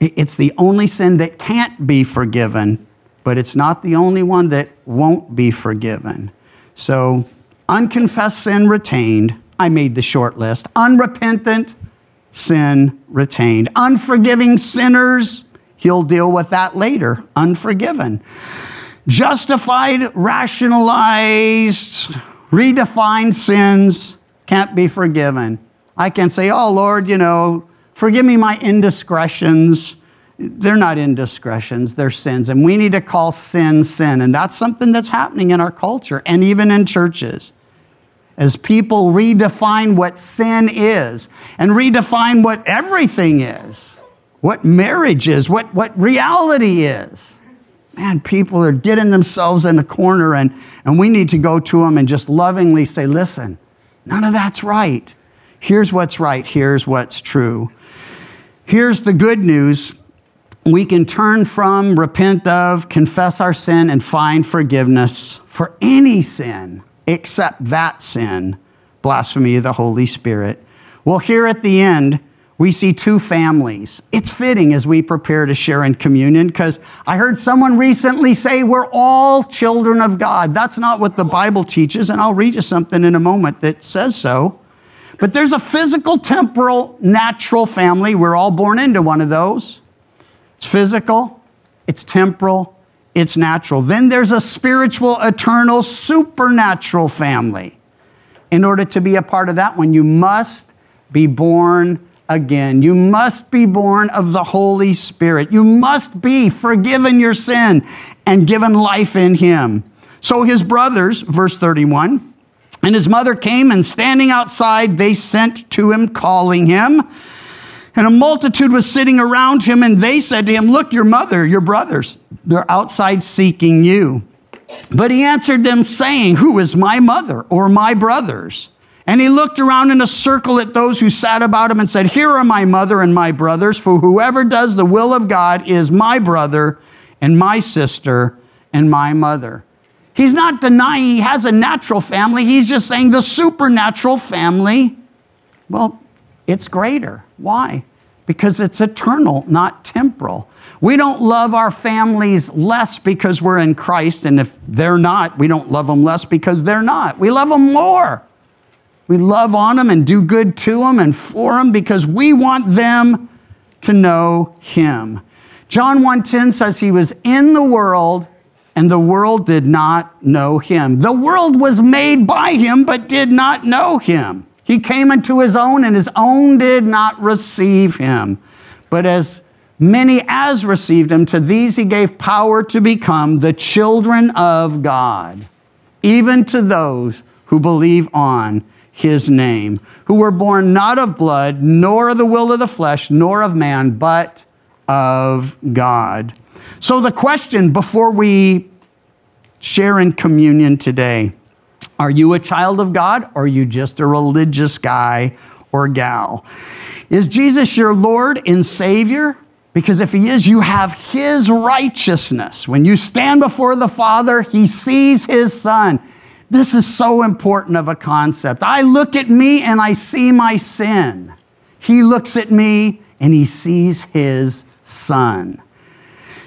it's 0.02 0.36
the 0.36 0.52
only 0.58 0.88
sin 0.88 1.18
that 1.18 1.40
can't 1.40 1.88
be 1.88 2.04
forgiven, 2.04 2.86
but 3.24 3.38
it's 3.38 3.56
not 3.56 3.82
the 3.82 3.96
only 3.96 4.24
one 4.24 4.50
that 4.50 4.68
won't 4.86 5.38
be 5.38 5.52
forgiven. 5.52 6.32
So, 6.76 7.24
unconfessed 7.70 8.44
sin 8.44 8.68
retained. 8.68 9.42
I 9.58 9.70
made 9.70 9.96
the 9.96 10.02
short 10.02 10.38
list. 10.38 10.68
Unrepentant 10.76 11.74
sin 12.34 13.02
retained. 13.08 13.70
Unforgiving 13.76 14.58
sinners, 14.58 15.46
he'll 15.78 16.04
deal 16.04 16.32
with 16.32 16.50
that 16.50 16.76
later. 16.76 17.24
Unforgiven. 17.36 18.22
Justified, 19.08 20.14
rationalized, 20.16 22.12
redefined 22.52 23.34
sins 23.34 24.18
can't 24.46 24.76
be 24.76 24.88
forgiven. 24.88 25.60
I 25.96 26.10
can 26.10 26.30
say, 26.30 26.50
oh 26.50 26.72
Lord, 26.72 27.08
you 27.08 27.18
know, 27.18 27.70
forgive 27.94 28.26
me 28.26 28.36
my 28.38 28.60
indiscretions. 28.60 30.02
They're 30.38 30.76
not 30.76 30.98
indiscretions, 30.98 31.96
they're 31.96 32.12
sins. 32.12 32.50
And 32.50 32.64
we 32.64 32.78
need 32.78 32.92
to 32.92 33.02
call 33.02 33.32
sin 33.32 33.84
sin. 33.84 34.22
And 34.22 34.34
that's 34.36 34.56
something 34.56 34.92
that's 34.92 35.10
happening 35.10 35.52
in 35.52 35.62
our 35.62 35.72
culture 35.72 36.22
and 36.26 36.44
even 36.44 36.70
in 36.70 36.86
churches 36.86 37.54
as 38.38 38.56
people 38.56 39.12
redefine 39.12 39.96
what 39.96 40.18
sin 40.18 40.70
is 40.72 41.28
and 41.58 41.72
redefine 41.72 42.44
what 42.44 42.66
everything 42.68 43.42
is, 43.42 43.97
what 44.42 44.64
marriage 44.64 45.28
is, 45.28 45.50
what, 45.50 45.74
what 45.74 45.98
reality 46.00 46.84
is. 46.84 47.40
man, 47.96 48.20
people 48.20 48.64
are 48.64 48.72
getting 48.72 49.10
themselves 49.10 49.66
in 49.66 49.80
a 49.80 49.84
corner, 49.84 50.36
and, 50.36 50.54
and 50.86 51.00
we 51.00 51.10
need 51.10 51.30
to 51.30 51.38
go 51.38 51.60
to 51.60 51.82
them 51.82 51.98
and 51.98 52.08
just 52.08 52.30
lovingly 52.30 52.86
say, 52.86 53.08
listen, 53.08 53.58
none 54.06 54.24
of 54.24 54.34
that's 54.34 54.64
right. 54.64 55.14
Here's 55.60 55.92
what's 55.92 56.20
right, 56.20 56.46
here's 56.46 56.86
what's 56.86 57.20
true. 57.20 57.72
Here's 58.66 59.04
the 59.04 59.14
good 59.14 59.40
news 59.40 60.02
we 60.66 60.86
can 60.86 61.06
turn 61.06 61.46
from, 61.46 61.98
repent 61.98 62.46
of, 62.46 62.90
confess 62.90 63.40
our 63.40 63.54
sin, 63.54 63.90
and 63.90 64.04
find 64.04 64.46
forgiveness 64.46 65.38
for 65.46 65.76
any 65.82 66.22
sin 66.22 66.84
except 67.08 67.64
that 67.64 68.02
sin, 68.02 68.58
blasphemy 69.02 69.56
of 69.56 69.64
the 69.64 69.74
Holy 69.74 70.06
Spirit. 70.06 70.62
Well, 71.06 71.20
here 71.20 71.48
at 71.48 71.64
the 71.64 71.80
end, 71.82 72.20
we 72.58 72.72
see 72.72 72.92
two 72.92 73.20
families. 73.20 74.02
It's 74.12 74.34
fitting 74.34 74.74
as 74.74 74.88
we 74.88 75.02
prepare 75.04 75.46
to 75.46 75.54
share 75.54 75.84
in 75.84 75.94
communion 75.96 76.48
because 76.48 76.80
I 77.06 77.18
heard 77.18 77.38
someone 77.38 77.78
recently 77.78 78.34
say 78.34 78.64
we're 78.64 78.88
all 78.92 79.44
children 79.44 80.02
of 80.02 80.18
God. 80.18 80.56
That's 80.56 80.78
not 80.78 81.00
what 81.00 81.18
the 81.18 81.24
Bible 81.24 81.64
teaches, 81.64 82.10
and 82.10 82.20
I'll 82.20 82.34
read 82.34 82.56
you 82.56 82.62
something 82.62 83.04
in 83.04 83.14
a 83.14 83.20
moment 83.20 83.62
that 83.62 83.84
says 83.84 84.16
so. 84.16 84.60
But 85.20 85.34
there's 85.34 85.52
a 85.52 85.60
physical, 85.60 86.18
temporal, 86.18 86.98
natural 87.00 87.66
family. 87.66 88.16
We're 88.16 88.36
all 88.36 88.52
born 88.52 88.80
into 88.80 89.02
one 89.02 89.22
of 89.22 89.30
those. 89.30 89.82
It's 90.58 90.66
physical, 90.66 91.40
it's 91.86 92.04
temporal, 92.04 92.76
it's 93.14 93.38
natural. 93.38 93.84
Then 93.84 94.10
there's 94.10 94.32
a 94.32 94.42
spiritual, 94.42 95.18
eternal, 95.22 95.84
supernatural 95.84 97.10
family. 97.10 97.78
In 98.50 98.64
order 98.64 98.86
to 98.86 99.02
be 99.02 99.16
a 99.16 99.22
part 99.22 99.50
of 99.50 99.58
that 99.58 99.78
one, 99.78 99.94
you 99.94 100.04
must 100.04 100.72
be 101.12 101.28
born 101.28 102.08
again. 102.30 102.82
You 102.82 102.96
must 102.96 103.52
be 103.52 103.66
born 103.66 104.10
of 104.10 104.32
the 104.32 104.44
Holy 104.44 104.94
Spirit. 104.94 105.52
You 105.52 105.64
must 105.64 106.22
be 106.22 106.50
forgiven 106.50 107.20
your 107.20 107.34
sin 107.34 107.86
and 108.26 108.48
given 108.48 108.74
life 108.74 109.16
in 109.16 109.36
Him. 109.36 109.84
So 110.22 110.44
his 110.44 110.64
brothers, 110.64 111.22
verse 111.22 111.58
31, 111.58 112.34
and 112.84 112.96
his 112.96 113.08
mother 113.08 113.36
came 113.36 113.72
and 113.72 113.86
standing 113.86 114.30
outside, 114.30 114.98
they 114.98 115.14
sent 115.14 115.70
to 115.72 115.92
him, 115.92 116.08
calling 116.10 116.68
him. 116.68 117.02
And 117.96 118.06
a 118.06 118.12
multitude 118.12 118.72
was 118.72 118.90
sitting 118.90 119.20
around 119.20 119.64
him, 119.64 119.82
and 119.82 119.98
they 119.98 120.20
said 120.20 120.46
to 120.46 120.54
him, 120.54 120.66
Look, 120.66 120.94
your 120.94 121.04
mother, 121.04 121.46
your 121.46 121.62
brothers, 121.62 122.18
they're 122.46 122.70
outside 122.70 123.24
seeking 123.24 123.84
you. 123.84 124.24
But 124.92 125.12
he 125.12 125.24
answered 125.24 125.64
them, 125.64 125.84
saying, 125.84 126.36
Who 126.36 126.60
is 126.60 126.76
my 126.76 127.00
mother 127.00 127.42
or 127.50 127.68
my 127.70 127.94
brothers? 127.94 128.70
And 129.08 129.22
he 129.22 129.30
looked 129.30 129.58
around 129.60 129.90
in 129.92 130.02
a 130.02 130.08
circle 130.08 130.60
at 130.60 130.74
those 130.74 131.00
who 131.00 131.10
sat 131.10 131.42
about 131.42 131.72
him 131.72 131.80
and 131.80 131.90
said, 131.90 132.08
Here 132.08 132.30
are 132.30 132.44
my 132.44 132.66
mother 132.66 133.02
and 133.02 133.16
my 133.16 133.32
brothers, 133.32 133.80
for 133.80 134.00
whoever 134.00 134.44
does 134.44 134.76
the 134.76 134.86
will 134.86 135.14
of 135.14 135.30
God 135.30 135.68
is 135.68 135.90
my 135.90 136.20
brother 136.20 136.78
and 137.22 137.40
my 137.40 137.60
sister 137.60 138.38
and 138.74 138.92
my 138.92 139.14
mother. 139.14 139.64
He's 140.14 140.34
not 140.34 140.60
denying 140.60 141.04
he 141.04 141.20
has 141.22 141.46
a 141.46 141.54
natural 141.54 142.02
family, 142.02 142.44
he's 142.44 142.68
just 142.68 142.88
saying 142.88 143.12
the 143.12 143.22
supernatural 143.22 144.18
family, 144.18 144.98
well, 145.70 146.02
it's 146.46 146.68
greater. 146.68 147.24
Why? 147.38 147.84
Because 148.26 148.60
it's 148.60 148.82
eternal, 148.82 149.46
not 149.48 149.86
temporal. 149.86 150.50
We 150.82 150.98
don't 150.98 151.22
love 151.22 151.54
our 151.54 151.72
families 151.72 152.50
less 152.50 153.00
because 153.00 153.42
we're 153.42 153.60
in 153.60 153.74
Christ, 153.74 154.26
and 154.26 154.40
if 154.40 154.54
they're 154.68 154.98
not, 154.98 155.38
we 155.38 155.48
don't 155.48 155.72
love 155.72 155.88
them 155.88 156.04
less 156.04 156.26
because 156.26 156.66
they're 156.66 156.84
not. 156.84 157.18
We 157.18 157.32
love 157.32 157.50
them 157.50 157.74
more. 157.74 158.27
We 159.08 159.18
love 159.18 159.56
on 159.56 159.78
them 159.78 159.90
and 159.90 160.06
do 160.06 160.22
good 160.22 160.58
to 160.58 160.80
them 160.80 161.00
and 161.00 161.16
for 161.16 161.54
them 161.54 161.72
because 161.72 162.06
we 162.06 162.34
want 162.34 162.76
them 162.76 163.30
to 163.82 163.94
know 163.94 164.56
Him. 164.60 165.22
John 165.70 166.00
1:10 166.02 166.52
says 166.54 166.80
he 166.80 166.92
was 166.92 167.14
in 167.24 167.54
the 167.54 167.64
world 167.64 168.28
and 168.76 168.90
the 168.90 169.00
world 169.00 169.46
did 169.46 169.66
not 169.66 170.24
know 170.24 170.60
him. 170.60 171.02
The 171.02 171.12
world 171.12 171.60
was 171.60 171.82
made 171.82 172.26
by 172.28 172.54
him 172.54 172.86
but 172.86 173.10
did 173.10 173.32
not 173.32 173.66
know 173.66 173.98
him. 173.98 174.46
He 174.64 174.80
came 174.80 175.12
into 175.12 175.40
his 175.40 175.56
own 175.56 175.84
and 175.84 175.96
his 175.96 176.10
own 176.16 176.58
did 176.58 176.84
not 176.84 177.22
receive 177.22 177.98
him. 177.98 178.38
But 178.90 179.06
as 179.06 179.42
many 179.80 180.22
as 180.28 180.66
received 180.66 181.12
him, 181.12 181.26
to 181.28 181.40
these 181.40 181.76
he 181.76 181.86
gave 181.86 182.18
power 182.18 182.64
to 182.64 182.80
become 182.80 183.40
the 183.40 183.54
children 183.54 184.30
of 184.32 184.84
God, 184.84 185.48
even 186.02 186.46
to 186.46 186.62
those 186.62 187.24
who 187.46 187.60
believe 187.60 188.08
on 188.14 188.64
his 188.98 189.30
name, 189.30 189.80
who 190.06 190.16
were 190.16 190.32
born 190.32 190.74
not 190.74 190.98
of 190.98 191.18
blood, 191.18 191.62
nor 191.62 192.10
of 192.10 192.18
the 192.18 192.26
will 192.26 192.52
of 192.52 192.60
the 192.60 192.68
flesh, 192.68 193.12
nor 193.12 193.44
of 193.44 193.56
man, 193.56 193.92
but 193.92 194.44
of 194.88 195.56
God. 195.74 196.34
So, 196.80 197.00
the 197.00 197.12
question 197.12 197.72
before 197.74 198.12
we 198.12 198.70
share 199.60 200.00
in 200.00 200.14
communion 200.14 200.78
today 200.78 201.34
are 202.00 202.10
you 202.10 202.34
a 202.34 202.40
child 202.40 202.80
of 202.80 202.94
God 202.94 203.30
or 203.36 203.44
are 203.44 203.48
you 203.48 203.66
just 203.66 204.00
a 204.00 204.06
religious 204.06 204.78
guy 204.78 205.36
or 205.72 205.88
gal? 205.88 206.46
Is 207.10 207.28
Jesus 207.28 207.78
your 207.78 207.94
Lord 207.94 208.42
and 208.46 208.66
Savior? 208.66 209.38
Because 209.74 210.00
if 210.00 210.12
He 210.12 210.30
is, 210.30 210.48
you 210.48 210.62
have 210.62 210.94
His 211.12 211.50
righteousness. 211.50 212.68
When 212.68 212.86
you 212.86 212.98
stand 212.98 213.42
before 213.42 213.76
the 213.76 213.88
Father, 213.88 214.42
He 214.42 214.66
sees 214.68 215.26
His 215.26 215.60
Son. 215.60 216.00
This 216.50 216.74
is 216.74 216.86
so 216.86 217.24
important 217.24 217.76
of 217.76 217.88
a 217.88 217.96
concept. 217.96 218.64
I 218.64 218.82
look 218.82 219.16
at 219.16 219.30
me 219.30 219.62
and 219.62 219.82
I 219.82 219.94
see 219.94 220.32
my 220.32 220.56
sin. 220.56 221.34
He 221.80 222.04
looks 222.04 222.38
at 222.38 222.52
me 222.52 223.02
and 223.20 223.34
He 223.34 223.46
sees 223.46 224.06
His 224.06 224.64
Son. 224.86 225.62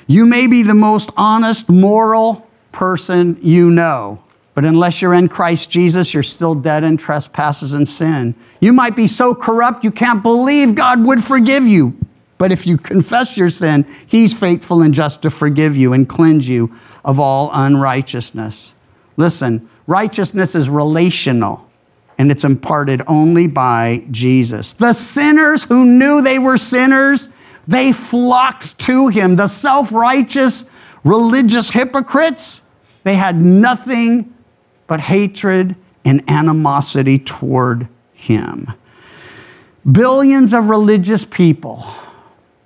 You 0.06 0.26
may 0.26 0.46
be 0.46 0.62
the 0.62 0.74
most 0.74 1.10
honest, 1.16 1.68
moral 1.68 2.48
person 2.72 3.38
you 3.42 3.70
know, 3.70 4.22
but 4.54 4.64
unless 4.64 5.00
you're 5.00 5.14
in 5.14 5.28
Christ 5.28 5.70
Jesus, 5.70 6.14
you're 6.14 6.22
still 6.22 6.54
dead 6.54 6.82
in 6.82 6.96
trespasses 6.96 7.74
and 7.74 7.88
sin. 7.88 8.34
You 8.60 8.72
might 8.72 8.96
be 8.96 9.06
so 9.06 9.34
corrupt 9.34 9.84
you 9.84 9.90
can't 9.90 10.22
believe 10.22 10.74
God 10.74 11.04
would 11.04 11.22
forgive 11.22 11.64
you. 11.64 11.96
But 12.38 12.52
if 12.52 12.66
you 12.66 12.78
confess 12.78 13.36
your 13.36 13.50
sin, 13.50 13.86
He's 14.06 14.38
faithful 14.38 14.82
and 14.82 14.94
just 14.94 15.22
to 15.22 15.30
forgive 15.30 15.76
you 15.76 15.92
and 15.92 16.08
cleanse 16.08 16.48
you 16.48 16.74
of 17.04 17.20
all 17.20 17.50
unrighteousness. 17.52 18.74
Listen, 19.16 19.68
righteousness 19.90 20.54
is 20.54 20.70
relational 20.70 21.66
and 22.16 22.30
it's 22.30 22.44
imparted 22.44 23.02
only 23.08 23.48
by 23.48 24.04
Jesus. 24.10 24.72
The 24.72 24.92
sinners 24.92 25.64
who 25.64 25.84
knew 25.84 26.22
they 26.22 26.38
were 26.38 26.56
sinners, 26.56 27.28
they 27.66 27.92
flocked 27.92 28.78
to 28.80 29.08
him. 29.08 29.36
The 29.36 29.48
self 29.48 29.92
righteous 29.92 30.70
religious 31.02 31.70
hypocrites, 31.70 32.62
they 33.02 33.16
had 33.16 33.36
nothing 33.36 34.32
but 34.86 35.00
hatred 35.00 35.74
and 36.04 36.22
animosity 36.28 37.18
toward 37.18 37.88
him. 38.12 38.68
Billions 39.90 40.52
of 40.52 40.68
religious 40.68 41.24
people 41.24 41.84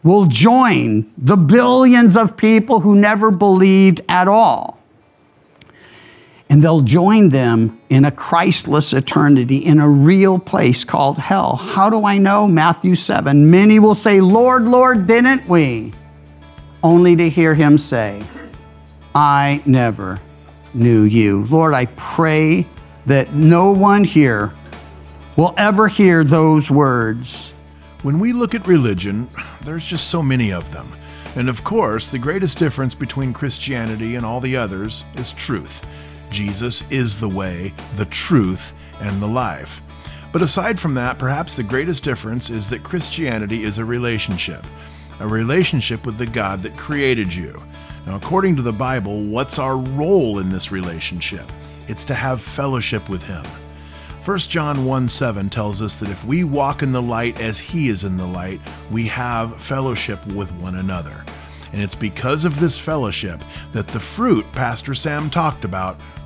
will 0.02 0.26
join 0.26 1.10
the 1.16 1.36
billions 1.36 2.16
of 2.16 2.36
people 2.36 2.80
who 2.80 2.94
never 2.94 3.30
believed 3.30 4.02
at 4.08 4.28
all. 4.28 4.83
And 6.54 6.62
they'll 6.62 6.82
join 6.82 7.30
them 7.30 7.80
in 7.90 8.04
a 8.04 8.12
Christless 8.12 8.92
eternity 8.92 9.56
in 9.56 9.80
a 9.80 9.88
real 9.88 10.38
place 10.38 10.84
called 10.84 11.18
hell. 11.18 11.56
How 11.56 11.90
do 11.90 12.04
I 12.04 12.18
know? 12.18 12.46
Matthew 12.46 12.94
7. 12.94 13.50
Many 13.50 13.80
will 13.80 13.96
say, 13.96 14.20
Lord, 14.20 14.62
Lord, 14.62 15.08
didn't 15.08 15.48
we? 15.48 15.92
Only 16.80 17.16
to 17.16 17.28
hear 17.28 17.54
him 17.56 17.76
say, 17.76 18.22
I 19.16 19.62
never 19.66 20.20
knew 20.72 21.02
you. 21.02 21.42
Lord, 21.46 21.74
I 21.74 21.86
pray 21.96 22.68
that 23.06 23.34
no 23.34 23.72
one 23.72 24.04
here 24.04 24.52
will 25.36 25.54
ever 25.56 25.88
hear 25.88 26.22
those 26.22 26.70
words. 26.70 27.52
When 28.04 28.20
we 28.20 28.32
look 28.32 28.54
at 28.54 28.68
religion, 28.68 29.28
there's 29.62 29.84
just 29.84 30.08
so 30.08 30.22
many 30.22 30.52
of 30.52 30.72
them. 30.72 30.86
And 31.34 31.48
of 31.48 31.64
course, 31.64 32.10
the 32.10 32.18
greatest 32.20 32.58
difference 32.58 32.94
between 32.94 33.32
Christianity 33.32 34.14
and 34.14 34.24
all 34.24 34.38
the 34.38 34.56
others 34.56 35.02
is 35.16 35.32
truth. 35.32 35.84
Jesus 36.34 36.82
is 36.90 37.20
the 37.20 37.28
way, 37.28 37.72
the 37.94 38.06
truth, 38.06 38.74
and 39.00 39.22
the 39.22 39.26
life. 39.26 39.80
But 40.32 40.42
aside 40.42 40.80
from 40.80 40.94
that, 40.94 41.16
perhaps 41.16 41.54
the 41.54 41.62
greatest 41.62 42.02
difference 42.02 42.50
is 42.50 42.68
that 42.70 42.82
Christianity 42.82 43.62
is 43.62 43.78
a 43.78 43.84
relationship, 43.84 44.66
a 45.20 45.28
relationship 45.28 46.04
with 46.04 46.18
the 46.18 46.26
God 46.26 46.58
that 46.62 46.76
created 46.76 47.32
you. 47.32 47.62
Now, 48.04 48.16
according 48.16 48.56
to 48.56 48.62
the 48.62 48.72
Bible, 48.72 49.22
what's 49.22 49.60
our 49.60 49.76
role 49.76 50.40
in 50.40 50.50
this 50.50 50.72
relationship? 50.72 51.50
It's 51.86 52.04
to 52.06 52.14
have 52.14 52.42
fellowship 52.42 53.08
with 53.08 53.22
Him. 53.22 53.44
1 54.24 54.38
John 54.38 54.84
1 54.84 55.08
7 55.08 55.48
tells 55.50 55.80
us 55.80 56.00
that 56.00 56.10
if 56.10 56.24
we 56.24 56.42
walk 56.42 56.82
in 56.82 56.90
the 56.90 57.00
light 57.00 57.40
as 57.40 57.60
He 57.60 57.88
is 57.88 58.02
in 58.02 58.16
the 58.16 58.26
light, 58.26 58.60
we 58.90 59.04
have 59.04 59.62
fellowship 59.62 60.26
with 60.26 60.52
one 60.54 60.74
another. 60.74 61.24
And 61.72 61.80
it's 61.80 61.94
because 61.94 62.44
of 62.44 62.58
this 62.58 62.78
fellowship 62.78 63.44
that 63.72 63.86
the 63.86 64.00
fruit 64.00 64.50
Pastor 64.52 64.94
Sam 64.94 65.30
talked 65.30 65.64
about 65.64 65.98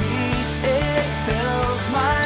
Peace, 0.00 0.56
it 0.64 1.06
fills 1.26 1.90
my 1.92 2.19